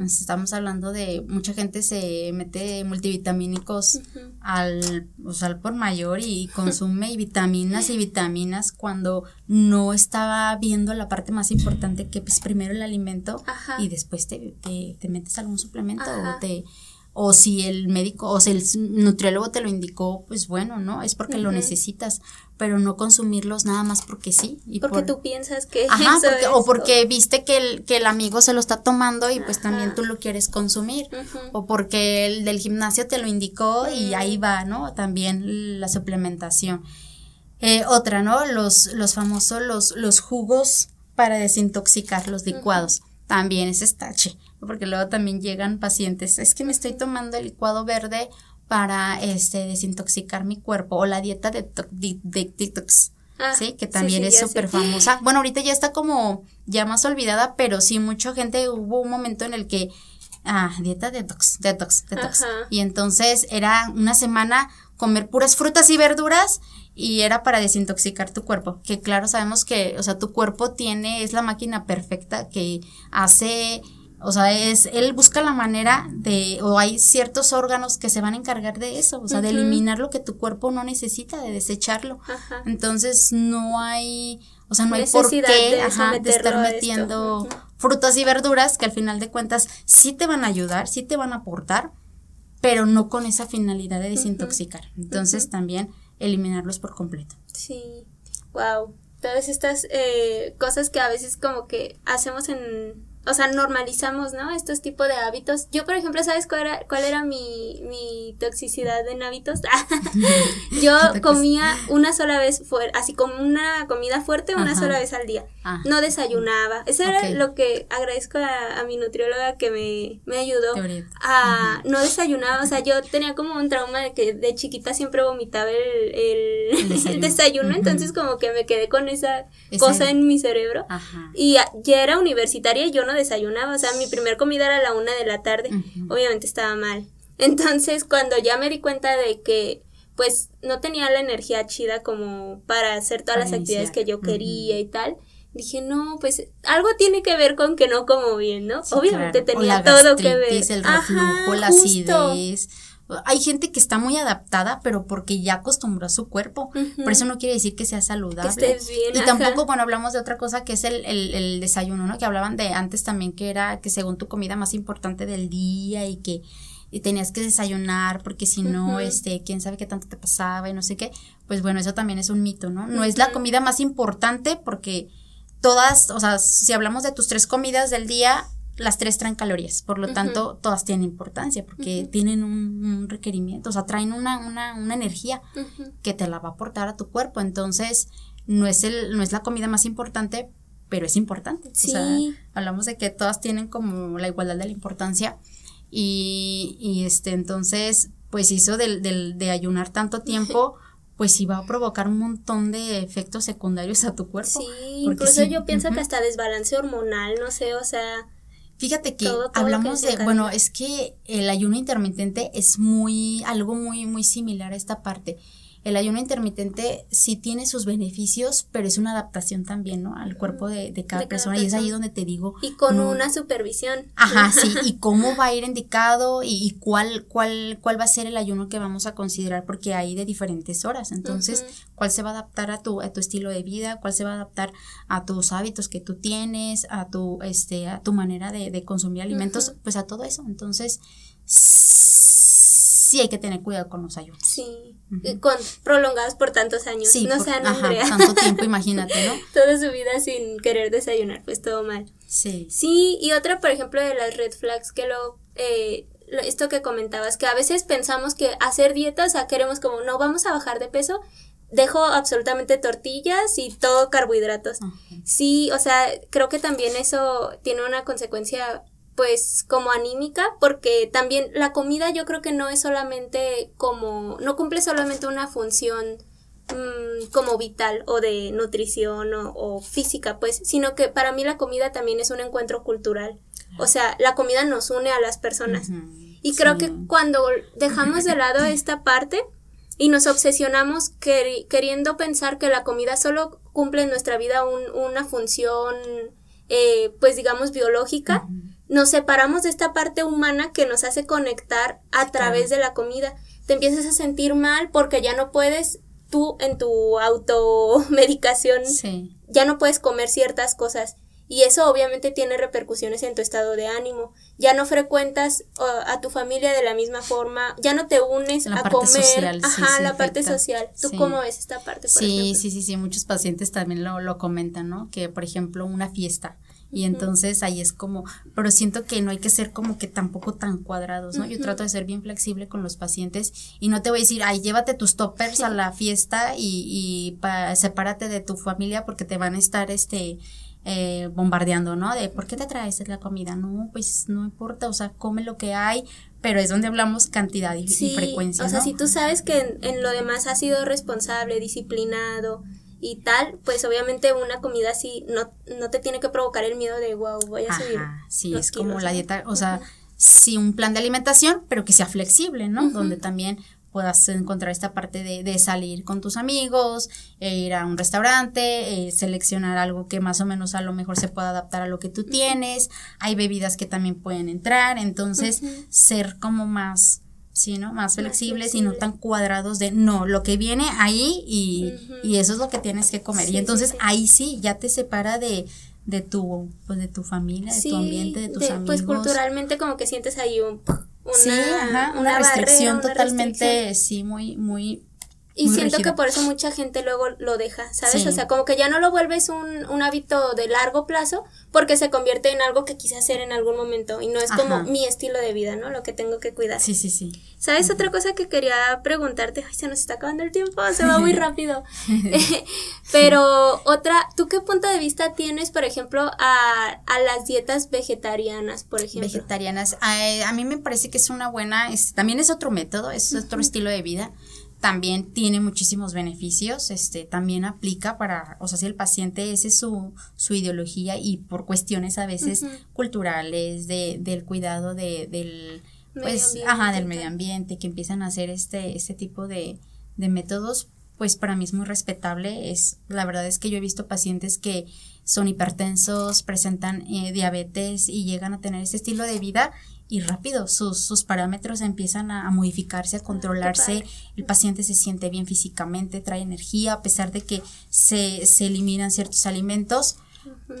[0.00, 4.00] Estamos hablando de mucha gente se mete multivitamínicos
[4.40, 10.94] al, o sea, al por mayor y consume vitaminas y vitaminas cuando no estaba viendo
[10.94, 13.42] la parte más importante que es pues, primero el alimento
[13.78, 16.64] y después te, te, te, metes algún suplemento o te
[17.14, 18.64] o si el médico o si el
[19.04, 21.02] nutriólogo te lo indicó, pues bueno, ¿no?
[21.02, 22.22] Es porque lo necesitas,
[22.56, 24.60] pero no consumirlos nada más porque sí.
[24.66, 26.18] Y porque tú piensas que Ajá,
[26.52, 29.94] o porque viste que el, que el amigo se lo está tomando y pues también
[29.94, 31.06] tú lo quieres consumir,
[31.52, 34.94] o porque el del gimnasio te lo indicó y ahí va, ¿no?
[34.94, 36.82] También la suplementación.
[37.60, 38.46] Eh, otra, ¿no?
[38.46, 43.02] Los, los famosos, los, los jugos para desintoxicar, los licuados.
[43.26, 47.84] También es estache porque luego también llegan pacientes, es que me estoy tomando el licuado
[47.84, 48.28] verde
[48.68, 51.68] para este desintoxicar mi cuerpo o la dieta de,
[52.22, 53.12] detox.
[53.38, 55.18] Ah, sí, que también es súper famosa.
[55.22, 59.44] Bueno, ahorita ya está como ya más olvidada, pero sí, mucha gente hubo un momento
[59.44, 59.90] en el que,
[60.44, 62.44] ah, dieta detox, detox, detox.
[62.70, 66.60] Y entonces era una semana comer puras frutas y verduras
[66.94, 71.22] y era para desintoxicar tu cuerpo, que claro sabemos que, o sea, tu cuerpo tiene,
[71.22, 73.82] es la máquina perfecta que hace
[74.24, 78.34] o sea, es, él busca la manera de, o hay ciertos órganos que se van
[78.34, 81.50] a encargar de eso, o sea, de eliminar lo que tu cuerpo no necesita, de
[81.50, 82.20] desecharlo.
[82.64, 88.16] Entonces, no hay, o sea, no hay por qué de, ajá, de estar metiendo frutas
[88.16, 91.32] y verduras que al final de cuentas sí te van a ayudar, sí te van
[91.32, 91.92] a aportar,
[92.60, 94.82] pero no con esa finalidad de desintoxicar.
[94.96, 97.34] Entonces también eliminarlos por completo.
[97.52, 98.06] Sí,
[98.52, 98.94] wow.
[99.20, 104.50] Todas estas eh, cosas que a veces como que hacemos en o sea, normalizamos, ¿no?
[104.50, 105.68] Estos tipos de hábitos.
[105.70, 109.60] Yo, por ejemplo, ¿sabes cuál era, cuál era mi, mi toxicidad en hábitos?
[110.82, 112.62] yo comía una sola vez,
[112.94, 115.44] así como una comida fuerte, una sola vez al día.
[115.62, 115.80] Ah.
[115.84, 116.82] No desayunaba.
[116.86, 120.74] Eso era lo que agradezco a, mi nutrióloga que me, me ayudó
[121.20, 122.62] a no desayunaba.
[122.62, 126.14] O sea, yo tenía como un trauma de que de chiquita siempre vomitaba el,
[126.72, 129.46] el, desayuno, entonces como que me quedé con esa
[129.78, 130.86] cosa en mi cerebro.
[131.34, 134.82] Y ya era universitaria y yo no desayunaba, o sea, mi primer comida era a
[134.82, 135.70] la una de la tarde,
[136.08, 137.06] obviamente estaba mal.
[137.38, 139.82] Entonces, cuando ya me di cuenta de que
[140.16, 144.78] pues no tenía la energía chida como para hacer todas las actividades que yo quería
[144.78, 145.16] y tal,
[145.54, 148.82] dije, no, pues algo tiene que ver con que no como bien, ¿no?
[148.92, 150.52] Obviamente tenía todo que ver.
[150.52, 152.68] El reflujo, la acidez
[153.24, 156.70] hay gente que está muy adaptada, pero porque ya acostumbró a su cuerpo.
[157.02, 158.78] Por eso no quiere decir que sea saludable.
[159.14, 162.18] y tampoco, cuando hablamos de otra cosa que es el, el, desayuno, ¿no?
[162.18, 166.06] Que hablaban de antes también que era que según tu comida más importante del día
[166.06, 166.42] y que
[167.02, 170.82] tenías que desayunar porque si no, este, quién sabe qué tanto te pasaba y no
[170.82, 171.10] sé qué.
[171.46, 172.86] Pues bueno, eso también es un mito, ¿no?
[172.86, 175.08] No es la comida más importante porque
[175.60, 178.44] todas, o sea, si hablamos de tus tres comidas del día,
[178.76, 183.72] las tres traen calorías, por lo tanto, todas tienen importancia porque tienen un, requerimiento, o
[183.72, 185.42] sea, traen una, una, una energía
[186.02, 187.40] que te la va a aportar a tu cuerpo.
[187.40, 188.08] Entonces,
[188.46, 190.50] no es, el, no es la comida más importante,
[190.88, 191.68] pero es importante.
[191.68, 192.18] O sea,
[192.54, 195.36] hablamos de que todas tienen como la igualdad de la importancia.
[195.90, 200.76] Y, y este, entonces, pues hizo del, del, de ayunar tanto tiempo.
[201.16, 204.60] pues sí va a provocar un montón de efectos secundarios a tu cuerpo.
[204.60, 208.26] Sí, incluso yo pienso que hasta desbalance hormonal, no sé, o sea,
[208.82, 214.24] Fíjate que hablamos de, bueno, es que el ayuno intermitente es muy, algo muy, muy
[214.24, 215.38] similar a esta parte
[215.84, 220.14] el ayuno intermitente sí tiene sus beneficios, pero es una adaptación también, ¿no?
[220.14, 221.58] Al cuerpo de, cada, persona.
[221.58, 222.54] Y es ahí donde te digo.
[222.62, 224.06] Y con una supervisión.
[224.14, 224.72] Ajá, sí.
[224.84, 228.68] Y cómo va a ir indicado y, cuál, cuál, cuál va a ser el ayuno
[228.68, 231.10] que vamos a considerar, porque hay de diferentes horas.
[231.10, 231.64] Entonces,
[231.96, 234.32] cuál se va a adaptar a tu, a tu estilo de vida, cuál se va
[234.32, 234.72] a adaptar
[235.08, 239.74] a tus hábitos que tú tienes, a tu, este, a tu manera de, consumir alimentos,
[239.82, 240.44] pues a todo eso.
[240.46, 241.00] Entonces,
[241.44, 242.41] sí
[243.20, 244.42] hay que tener cuidado con los ayunos.
[244.44, 244.96] Sí,
[245.40, 247.08] con prolongados por tantos años.
[247.08, 248.04] Sí, no sean Andrea.
[248.08, 249.34] tanto tiempo, imagínate, ¿no?
[249.52, 252.12] Toda su vida sin querer desayunar, pues todo mal.
[252.26, 252.68] Sí.
[252.70, 257.36] Sí, y otra, por ejemplo, de las red flags que lo, eh, esto que comentabas,
[257.36, 260.78] que a veces pensamos que hacer dieta, o sea, queremos como, no, vamos a bajar
[260.78, 261.20] de peso,
[261.70, 264.78] dejo absolutamente tortillas y todo carbohidratos.
[265.24, 268.84] Sí, o sea, creo que también eso tiene una consecuencia
[269.14, 274.56] pues como anímica porque también la comida yo creo que no es solamente como no
[274.56, 276.16] cumple solamente una función
[276.68, 281.92] mm, como vital o de nutrición o, física pues sino que para mí la comida
[281.92, 283.38] también es un encuentro cultural.
[283.78, 285.88] O sea la comida nos une a las personas.
[286.42, 287.44] Y creo que cuando
[287.76, 289.42] dejamos de lado esta parte
[289.98, 295.94] y nos obsesionamos queriendo pensar que la comida solo cumple en nuestra vida una función
[296.68, 298.48] eh, pues digamos biológica
[298.92, 303.34] nos separamos de esta parte humana que nos hace conectar a través de la comida.
[303.66, 308.82] Te empiezas a sentir mal porque ya no puedes tú en tu automedicación,
[309.48, 311.16] ya no puedes comer ciertas cosas.
[311.48, 314.32] Y eso obviamente tiene repercusiones en tu estado de ánimo.
[314.58, 315.64] Ya no frecuentas
[316.06, 319.60] a tu familia de la misma forma, ya no te unes a comer.
[319.62, 320.90] Ajá, la parte social.
[321.00, 322.08] ¿Tú cómo ves esta parte?
[322.08, 322.96] sí, sí, sí, sí.
[322.98, 325.08] Muchos pacientes también lo, lo comentan, ¿no?
[325.10, 326.58] Que, por ejemplo, una fiesta
[326.92, 328.24] y entonces ahí es como,
[328.54, 331.46] pero siento que no hay que ser como que tampoco tan cuadrados, ¿no?
[331.46, 334.42] Yo trato de ser bien flexible con los pacientes y no te voy a decir,
[334.44, 339.38] ay, llévate tus toppers a la fiesta y, y sepárate de tu familia porque te
[339.38, 340.38] van a estar, este,
[340.84, 342.12] eh, bombardeando, ¿no?
[342.12, 343.54] De por qué te traes la comida.
[343.54, 346.02] No, pues no importa, o sea, come lo que hay,
[346.40, 348.64] pero es donde hablamos cantidad y, frecuencia.
[348.64, 352.64] O sea, si tú sabes que en, lo demás has sido responsable, disciplinado,
[353.02, 356.98] y tal, pues obviamente una comida así no, no te tiene que provocar el miedo
[356.98, 357.98] de, wow, voy a subir.
[358.28, 359.80] Sí, es como la dieta, o sea,
[360.16, 362.90] sí un plan de alimentación, pero que sea flexible, ¿no?
[362.90, 363.58] Donde también
[363.90, 369.08] puedas encontrar esta parte de, de salir con tus amigos, e ir a un restaurante,
[369.08, 371.98] eh, seleccionar algo que más o menos a lo mejor se pueda adaptar a lo
[371.98, 372.88] que tú tienes.
[373.18, 377.21] Hay bebidas que también pueden entrar, entonces ser como más
[377.52, 377.92] Sí, ¿no?
[377.92, 381.92] Más, flexibles y no tan cuadrados de, no, lo que viene ahí y,
[382.22, 383.50] y eso es lo que tienes que comer.
[383.50, 385.66] y entonces ahí sí, ya te separa de,
[386.06, 388.86] de tu, pues de tu familia, de tu ambiente, de tus pues, amigos.
[388.86, 390.80] Pues culturalmente como que sientes ahí un,
[391.90, 395.02] una, una, restricción totalmente, sí, muy, muy
[395.54, 398.26] y siento que por eso mucha gente luego lo deja, ¿sabes?
[398.26, 401.96] O sea, como que ya no lo vuelves un, un, hábito de largo plazo porque
[401.96, 405.04] se convierte en algo que quise hacer en algún momento y no es como mi
[405.04, 405.90] estilo de vida, ¿no?
[405.90, 406.80] Lo que tengo que cuidar.
[406.80, 407.32] Sí, sí, sí.
[407.58, 407.90] ¿Sabes?
[407.90, 411.32] Otra cosa que quería preguntarte, ay, se nos está acabando el tiempo, se va muy
[411.34, 411.84] rápido.
[413.12, 418.84] Pero otra, ¿tú qué punto de vista tienes, por ejemplo, a, a las dietas vegetarianas,
[418.84, 419.28] por ejemplo?
[419.30, 423.10] Vegetarianas, a, a mí me parece que es una buena, es, también es otro método,
[423.10, 424.32] es otro estilo de vida
[424.82, 429.78] también tiene muchísimos beneficios, este, también aplica para, o sea, si el paciente ese es
[429.78, 435.82] su, su ideología y por cuestiones a veces culturales, de, del cuidado de, del,
[436.14, 439.78] pues, ajá, del medio ambiente, que empiezan a hacer este, este tipo de,
[440.16, 443.80] de métodos, pues para mí es muy respetable, es, la verdad es que yo he
[443.80, 444.86] visto pacientes que
[445.22, 449.70] son hipertensos, presentan eh, diabetes y llegan a tener ese estilo de vida
[450.12, 454.04] y rápido sus, sus parámetros empiezan a, modificarse, a ah, controlarse,
[454.36, 459.10] el paciente se siente bien físicamente, trae energía, a pesar de que se, se eliminan
[459.10, 460.16] ciertos alimentos,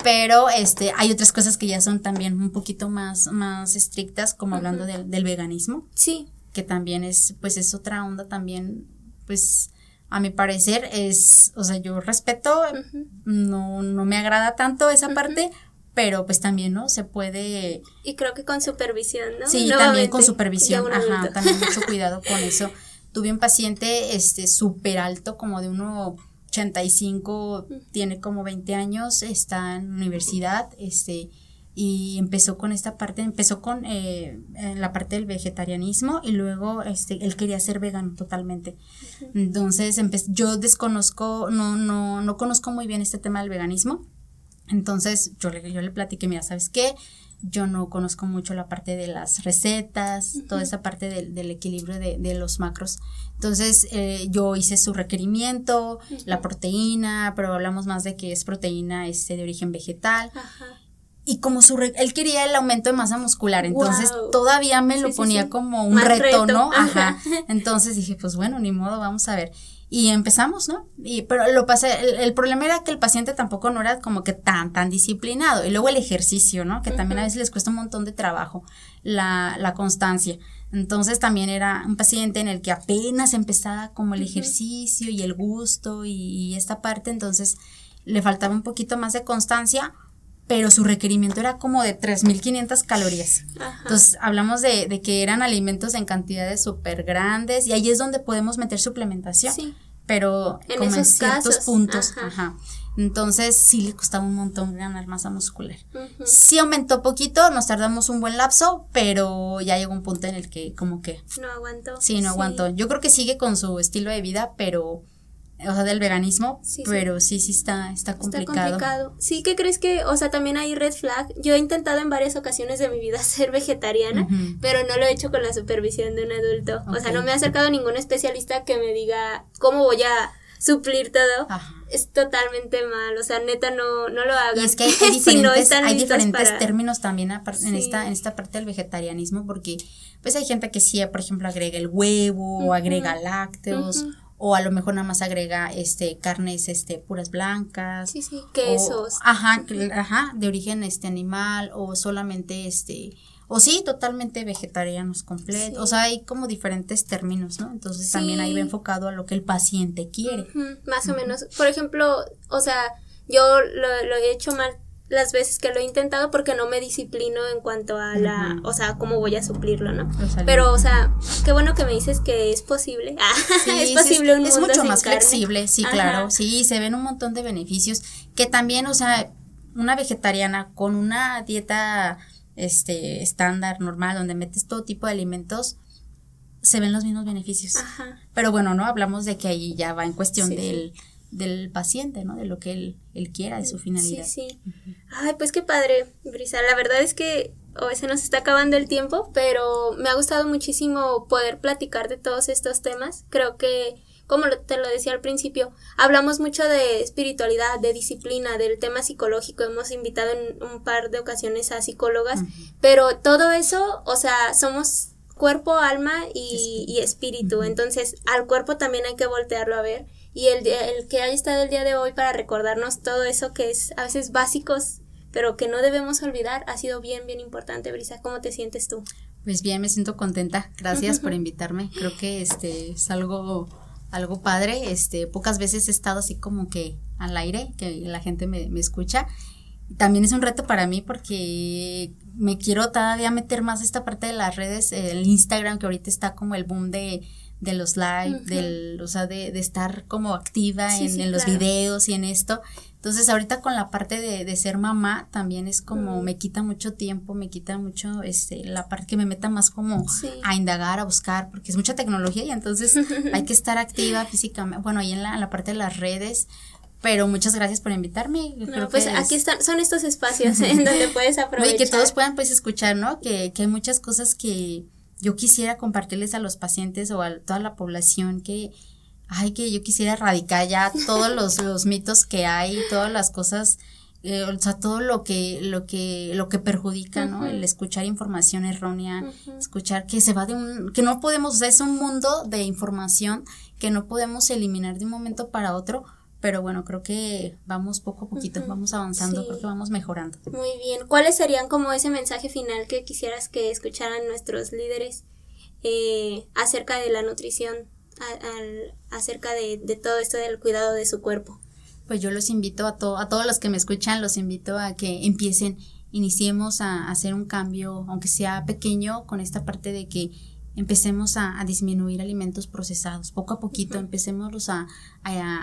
[0.04, 4.56] pero este, hay otras cosas que ya son también un poquito más, más estrictas, como
[4.56, 5.88] hablando del, del veganismo.
[5.94, 6.28] Sí.
[6.52, 8.86] Que también es, pues es otra onda también,
[9.26, 9.70] pues
[10.10, 12.64] a mi parecer es, o sea, yo respeto,
[13.24, 15.50] no, no me agrada tanto esa parte,
[15.94, 16.88] pero pues también, ¿no?
[16.88, 17.82] Se puede...
[18.02, 19.46] Y creo que con supervisión, ¿no?
[19.46, 22.70] Sí, también con supervisión, ajá, también mucho cuidado con eso.
[23.12, 29.92] Tuve un paciente, este, súper alto, como de 1,85, tiene como 20 años, está en
[29.92, 31.28] universidad, este,
[31.74, 34.40] y empezó con esta parte, empezó con eh,
[34.74, 38.78] la parte del vegetarianismo y luego este, él quería ser vegano totalmente.
[39.34, 44.06] Entonces, yo desconozco, no, no, no conozco muy bien este tema del veganismo
[44.72, 46.94] entonces yo le, yo le platiqué, mira, ¿sabes qué?
[47.42, 52.34] Yo no conozco mucho la parte de las recetas, toda esa parte del, equilibrio de,
[52.34, 53.00] los macros.
[53.34, 59.08] Entonces eh, yo hice su requerimiento, la proteína, pero hablamos más de que es proteína
[59.08, 60.30] este, de origen vegetal.
[61.24, 65.48] Y como su él quería el aumento de masa muscular, entonces todavía me lo ponía
[65.48, 66.70] como un reto, ¿no?
[66.72, 67.18] Ajá.
[67.48, 69.52] Entonces dije, pues bueno, ni modo, vamos a ver
[69.94, 70.88] y empezamos, ¿no?
[71.04, 74.32] Y, pero lo pasé, el, problema era que el paciente tampoco no era como que
[74.32, 75.66] tan, tan disciplinado.
[75.66, 76.80] Y luego el ejercicio, ¿no?
[76.80, 78.64] Que también a veces les cuesta un montón de trabajo,
[79.02, 80.38] la, la constancia.
[80.72, 85.34] Entonces también era un paciente en el que apenas empezaba como el ejercicio y el
[85.34, 87.58] gusto y, esta parte, entonces
[88.06, 89.92] le faltaba un poquito más de constancia,
[90.52, 93.44] pero su requerimiento era como de 3.500 calorías.
[93.84, 98.18] Entonces, hablamos de, de, que eran alimentos en cantidades súper grandes y ahí es donde
[98.18, 99.54] podemos meter suplementación.
[99.54, 99.74] Sí.
[100.04, 102.12] Pero en como en ciertos puntos.
[102.22, 102.54] Ajá.
[102.98, 105.78] Entonces, sí le costaba un montón ganar masa muscular.
[106.26, 110.50] Sí aumentó poquito, nos tardamos un buen lapso, pero ya llegó un punto en el
[110.50, 111.24] que como que...
[111.40, 111.98] No aguantó.
[111.98, 112.68] Sí, no aguantó.
[112.68, 115.02] Yo creo que sigue con su estilo de vida, pero
[115.68, 117.40] o sea, del veganismo, pero sí.
[117.40, 118.52] sí, está, está complicado.
[118.52, 119.14] Está complicado.
[119.18, 121.28] Sí, ¿qué crees que, o sea, también hay red flag?
[121.36, 124.26] Yo he intentado en varias ocasiones de mi vida ser vegetariana,
[124.60, 126.82] pero no lo he hecho con la supervisión de un adulto.
[126.88, 130.32] O sea, no me ha acercado ningún especialista que me diga cómo voy a
[130.62, 131.48] suplir todo.
[131.90, 134.56] Es totalmente mal, o sea, neta no, no lo hagas.
[134.56, 138.66] Y es que hay, diferentes, hay diferentes términos también en, esta, en esta parte del
[138.66, 139.76] vegetarianismo, porque
[140.22, 144.04] pues hay gente que sí, por ejemplo, agrega el huevo, o agrega lácteos,
[144.44, 149.20] o a lo mejor nada más agrega este carnes este puras blancas sí sí quesos.
[149.22, 149.64] ajá
[149.94, 153.16] ajá de origen este animal o solamente este
[153.46, 155.78] o sí totalmente vegetarianos completos.
[155.78, 159.34] O sea hay como diferentes términos no entonces también ahí va enfocado a lo que
[159.34, 160.48] el paciente quiere.
[160.86, 161.44] Más o menos.
[161.56, 162.82] Por ejemplo o sea
[163.28, 164.72] yo lo, lo he hecho mal
[165.12, 168.72] las veces que lo he intentado porque no me disciplino en cuanto a la, o
[168.72, 170.10] sea, cómo voy a suplirlo, ¿no?
[170.46, 173.16] Pero, o sea, qué bueno que me dices que es posible.
[173.66, 176.30] es posible un es, mucho más flexible, sí, claro.
[176.30, 178.02] Sí, se ven un montón de beneficios
[178.34, 179.30] que también, o sea,
[179.74, 182.16] una vegetariana con una dieta
[182.56, 185.76] este estándar normal donde metes todo tipo de alimentos
[186.62, 187.76] se ven los mismos beneficios.
[187.76, 188.18] Ajá.
[188.32, 190.94] Pero bueno, no hablamos de que ahí ya va en cuestión del
[191.32, 192.36] del paciente, ¿no?
[192.36, 194.24] De lo que él, él quiera, de su finalidad.
[194.24, 194.60] Sí, sí.
[195.10, 196.60] Ay, pues qué padre, Brisa.
[196.62, 200.46] La verdad es que hoy se nos está acabando el tiempo, pero me ha gustado
[200.46, 203.24] muchísimo poder platicar de todos estos temas.
[203.30, 203.94] Creo que,
[204.26, 209.64] como te lo decía al principio, hablamos mucho de espiritualidad, de disciplina, del tema psicológico.
[209.64, 212.40] Hemos invitado en un par de ocasiones a psicólogas,
[212.82, 217.62] pero todo eso, o sea, somos cuerpo, alma y, espíritu.
[217.62, 220.06] Entonces, al cuerpo también hay que voltearlo a ver.
[220.34, 223.70] Y el, el que haya estado el día de hoy para recordarnos todo eso que
[223.70, 227.92] es a veces básicos, pero que no debemos olvidar, ha sido bien, bien importante.
[227.92, 229.04] Brisa, ¿cómo te sientes tú?
[229.44, 230.70] Pues bien, me siento contenta.
[230.76, 231.90] Gracias por invitarme.
[231.94, 233.68] Creo que este es algo
[234.12, 234.92] algo padre.
[234.92, 238.78] Este, pocas veces he estado así como que al aire, que la gente me, me
[238.78, 239.26] escucha.
[239.96, 244.32] También es un reto para mí porque me quiero todavía meter más esta parte de
[244.32, 247.26] las redes, el Instagram que ahorita está como el boom de,
[247.62, 252.14] de los live, del, o sea, de, de, estar como activa en, los videos y
[252.14, 252.60] en esto.
[252.96, 256.94] Entonces ahorita con la parte de, de ser mamá también es como me quita mucho
[256.94, 260.04] tiempo, me quita mucho este la parte que me meta más como
[260.44, 262.96] a indagar, a buscar, porque es mucha tecnología y entonces
[263.32, 266.48] hay que estar activa físicamente, bueno, ahí en la, en la parte de las redes,
[267.02, 268.54] pero muchas gracias por invitarme.
[268.56, 271.74] no, pues aquí están, son estos espacios en donde puedes aprovechar.
[271.74, 273.20] y que todos puedan pues escuchar, ¿no?
[273.20, 274.86] Que, que hay muchas cosas que
[275.20, 278.70] yo quisiera compartirles a los pacientes o a toda la población que,
[279.28, 283.78] ay, que yo quisiera erradicar ya todos los, los mitos que hay, todas las cosas,
[284.22, 287.46] eh, o sea, todo lo que, lo que, lo que perjudica, ¿no?
[287.46, 289.24] El escuchar información errónea,
[289.58, 292.62] escuchar que se va de un, que no podemos, o sea, es un mundo de
[292.62, 293.44] información
[293.80, 296.04] que no podemos eliminar de un momento para otro
[296.42, 300.38] pero bueno, creo que vamos poco a poquito, vamos avanzando, creo que vamos mejorando.
[300.50, 305.22] Muy bien, ¿cuáles serían como ese mensaje final que quisieras que escucharan nuestros líderes
[305.84, 307.76] eh, acerca de la nutrición,
[309.10, 311.60] acerca de, todo esto del cuidado de su cuerpo?
[312.08, 315.24] Pues yo los invito a, a todos los que me escuchan, los invito a que
[315.24, 315.78] empiecen,
[316.10, 320.32] iniciemos a hacer un cambio, aunque sea pequeño, con esta parte de que
[320.74, 324.86] empecemos a, disminuir alimentos procesados, poco a poquito, empecemos a,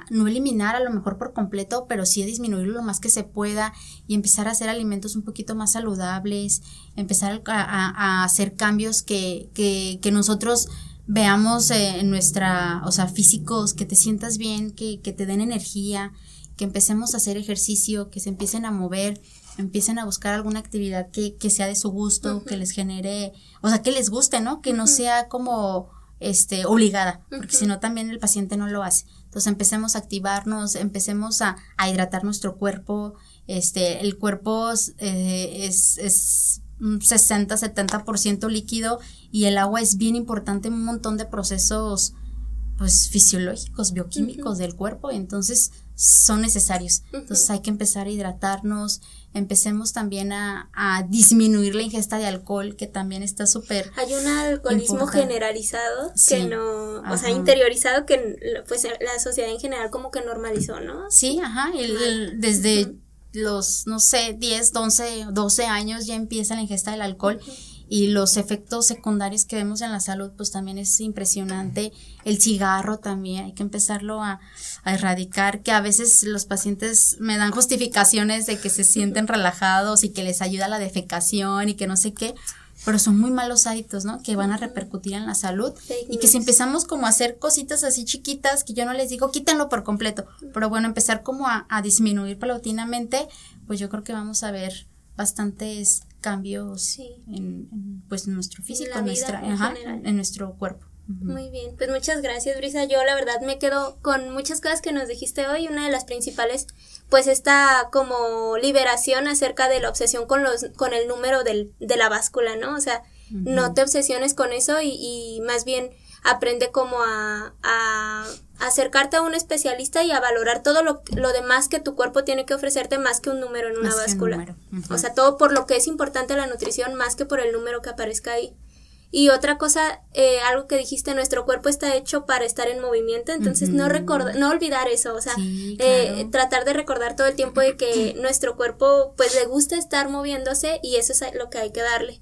[0.10, 3.24] no eliminar a lo mejor por completo, pero sí a disminuirlo lo más que se
[3.24, 3.74] pueda
[4.08, 6.62] y empezar a hacer alimentos un poquito más saludables,
[6.96, 10.68] empezar a, hacer cambios que, que, que nosotros
[11.08, 15.42] veamos eh, en nuestra, o sea, físicos, que te sientas bien, que, que te den
[15.42, 16.14] energía,
[16.56, 19.20] que empecemos a hacer ejercicio, que se empiecen a mover,
[19.60, 23.70] empiecen a buscar alguna actividad que, que sea de su gusto, que les genere, o
[23.70, 24.62] sea, que les guste, ¿no?
[24.62, 25.90] Que no sea como
[26.20, 29.06] este obligada, porque si no también el paciente no lo hace.
[29.26, 33.14] Entonces empecemos a activarnos, empecemos a, a hidratar nuestro cuerpo,
[33.48, 39.00] este, el cuerpo eh, es, es un 60, 70% líquido
[39.32, 42.14] y el agua es bien importante en un montón de procesos
[42.78, 47.04] pues fisiológicos, bioquímicos del cuerpo, entonces son necesarios.
[47.12, 49.02] Entonces hay que empezar a hidratarnos,
[49.34, 53.92] empecemos también a, a disminuir la ingesta de alcohol, que también está súper.
[53.96, 59.90] Hay un alcoholismo generalizado que no, o sea, interiorizado que pues la sociedad en general
[59.92, 61.10] como que normalizó, ¿no?
[61.12, 62.96] Sí, ajá, el, desde
[63.34, 67.40] los, no sé, 10, 11, 12 años ya empieza la ingesta del alcohol
[67.90, 71.92] y los efectos secundarios que vemos en la salud pues también es impresionante.
[72.24, 74.40] El cigarro también hay que empezarlo a,
[74.86, 80.10] erradicar, que a veces los pacientes me dan justificaciones de que se sienten relajados y
[80.10, 82.34] que les ayuda la defecación y que no sé qué,
[82.86, 84.22] pero son muy malos hábitos, ¿no?
[84.24, 85.74] Que van a repercutir en la salud
[86.10, 89.32] y que si empezamos como a hacer cositas así chiquitas, que yo no les digo
[89.32, 93.28] quítenlo por completo, pero bueno, empezar como a, a disminuir paulatinamente,
[93.68, 94.88] pues yo creo que vamos a ver
[95.18, 100.86] bastantes cambios en, pues nuestro físico, en, nuestra, en, nuestro cuerpo.
[101.08, 102.84] Muy bien, pues muchas gracias Brisa.
[102.84, 105.68] Yo la verdad me quedo con muchas cosas que nos dijiste hoy.
[105.68, 106.68] Una de las principales,
[107.10, 111.98] pues esta como liberación acerca de la obsesión con los, con el número del, de
[111.98, 112.76] la báscula, ¿no?
[112.76, 113.02] O sea,
[113.32, 115.90] no te obsesiones con eso y, y más bien
[116.24, 118.26] aprende como a, a,
[118.60, 122.46] acercarte a un especialista y a valorar todo lo, lo, demás que tu cuerpo tiene
[122.46, 124.56] que ofrecerte más que un número en una báscula.
[124.90, 127.82] O sea, todo por lo que es importante la nutrición más que por el número
[127.82, 128.56] que aparezca ahí.
[129.12, 133.32] Y otra cosa, eh, algo que dijiste, nuestro cuerpo está hecho para estar en movimiento,
[133.32, 137.60] entonces no recordar, no olvidar eso, o sea, eh, tratar de recordar todo el tiempo
[137.60, 141.72] de que nuestro cuerpo pues le gusta estar moviéndose y eso es lo que hay
[141.72, 142.22] que darle.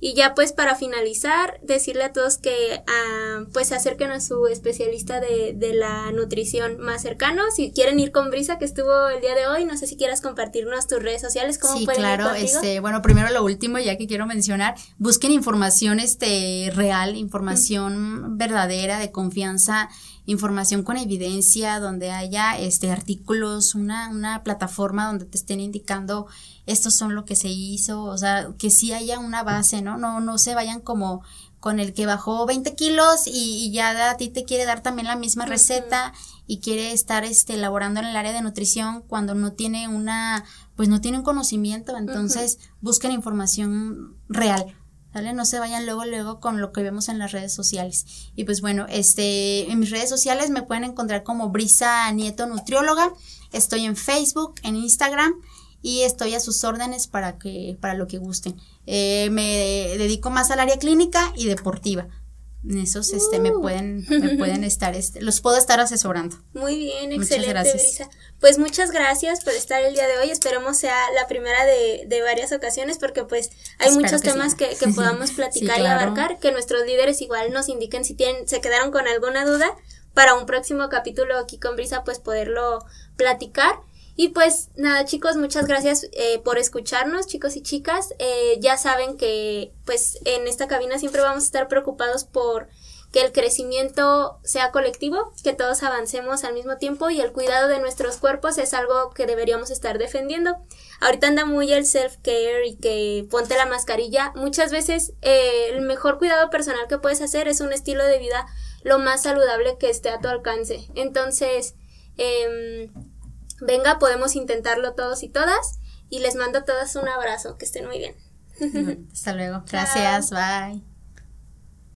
[0.00, 4.46] Y ya pues para finalizar, decirle a todos que ah, pues se acerquen a su
[4.46, 7.42] especialista de, de, la nutrición más cercano.
[7.54, 10.20] Si quieren ir con Brisa, que estuvo el día de hoy, no sé si quieras
[10.20, 14.26] compartirnos tus redes sociales, cómo sí, claro, este, bueno, primero lo último, ya que quiero
[14.26, 19.90] mencionar, busquen información este real, información verdadera, de confianza
[20.30, 26.28] información con evidencia, donde haya este artículos, una, una plataforma donde te estén indicando
[26.66, 29.98] estos son lo que se hizo, o sea, que sí haya una base, ¿no?
[29.98, 31.22] No, no se vayan como
[31.58, 35.16] con el que bajó 20 kilos y, ya a ti te quiere dar también la
[35.16, 36.12] misma receta
[36.46, 40.44] y quiere estar este elaborando en el área de nutrición cuando no tiene una
[40.76, 41.96] pues no tiene un conocimiento.
[41.96, 44.74] Entonces busquen información real
[45.12, 45.32] ¿Vale?
[45.32, 48.06] No se vayan luego, luego con lo que vemos en las redes sociales.
[48.36, 53.12] Y pues bueno, este, en mis redes sociales me pueden encontrar como Brisa Nieto Nutrióloga.
[53.52, 55.34] Estoy en Facebook, en Instagram
[55.82, 58.54] y estoy a sus órdenes para que, para lo que gusten.
[58.86, 62.06] Eh, me dedico más al área clínica y deportiva.
[62.68, 63.60] En esos este me uh.
[63.60, 66.36] pueden me pueden estar este los puedo estar asesorando.
[66.52, 68.08] Muy bien, excelente, Brisa.
[68.38, 70.30] Pues muchas gracias por estar el día de hoy.
[70.30, 74.88] Esperemos sea la primera de, de varias ocasiones porque pues hay muchos temas que, que,
[74.94, 79.08] podamos platicar y abarcar, que nuestros líderes igual nos indiquen si tienen se quedaron con
[79.08, 79.74] alguna duda
[80.12, 82.84] para un próximo capítulo aquí con Brisa pues poderlo
[83.16, 83.80] platicar.
[84.22, 88.12] Y pues nada chicos, muchas gracias eh, por escucharnos chicos y chicas.
[88.18, 92.68] Eh, ya saben que pues en esta cabina siempre vamos a estar preocupados por
[93.12, 97.80] que el crecimiento sea colectivo, que todos avancemos al mismo tiempo y el cuidado de
[97.80, 100.54] nuestros cuerpos es algo que deberíamos estar defendiendo.
[101.00, 104.34] Ahorita anda muy el self-care y que ponte la mascarilla.
[104.36, 108.44] Muchas veces eh, el mejor cuidado personal que puedes hacer es un estilo de vida
[108.82, 110.90] lo más saludable que esté a tu alcance.
[110.94, 111.74] Entonces,
[112.18, 112.90] eh,
[113.60, 115.78] Venga, podemos intentarlo todos y todas.
[116.08, 117.56] Y les mando a todas un abrazo.
[117.56, 118.16] Que estén muy bien.
[119.12, 119.62] Hasta luego.
[119.70, 120.30] Gracias.
[120.30, 120.89] Bye.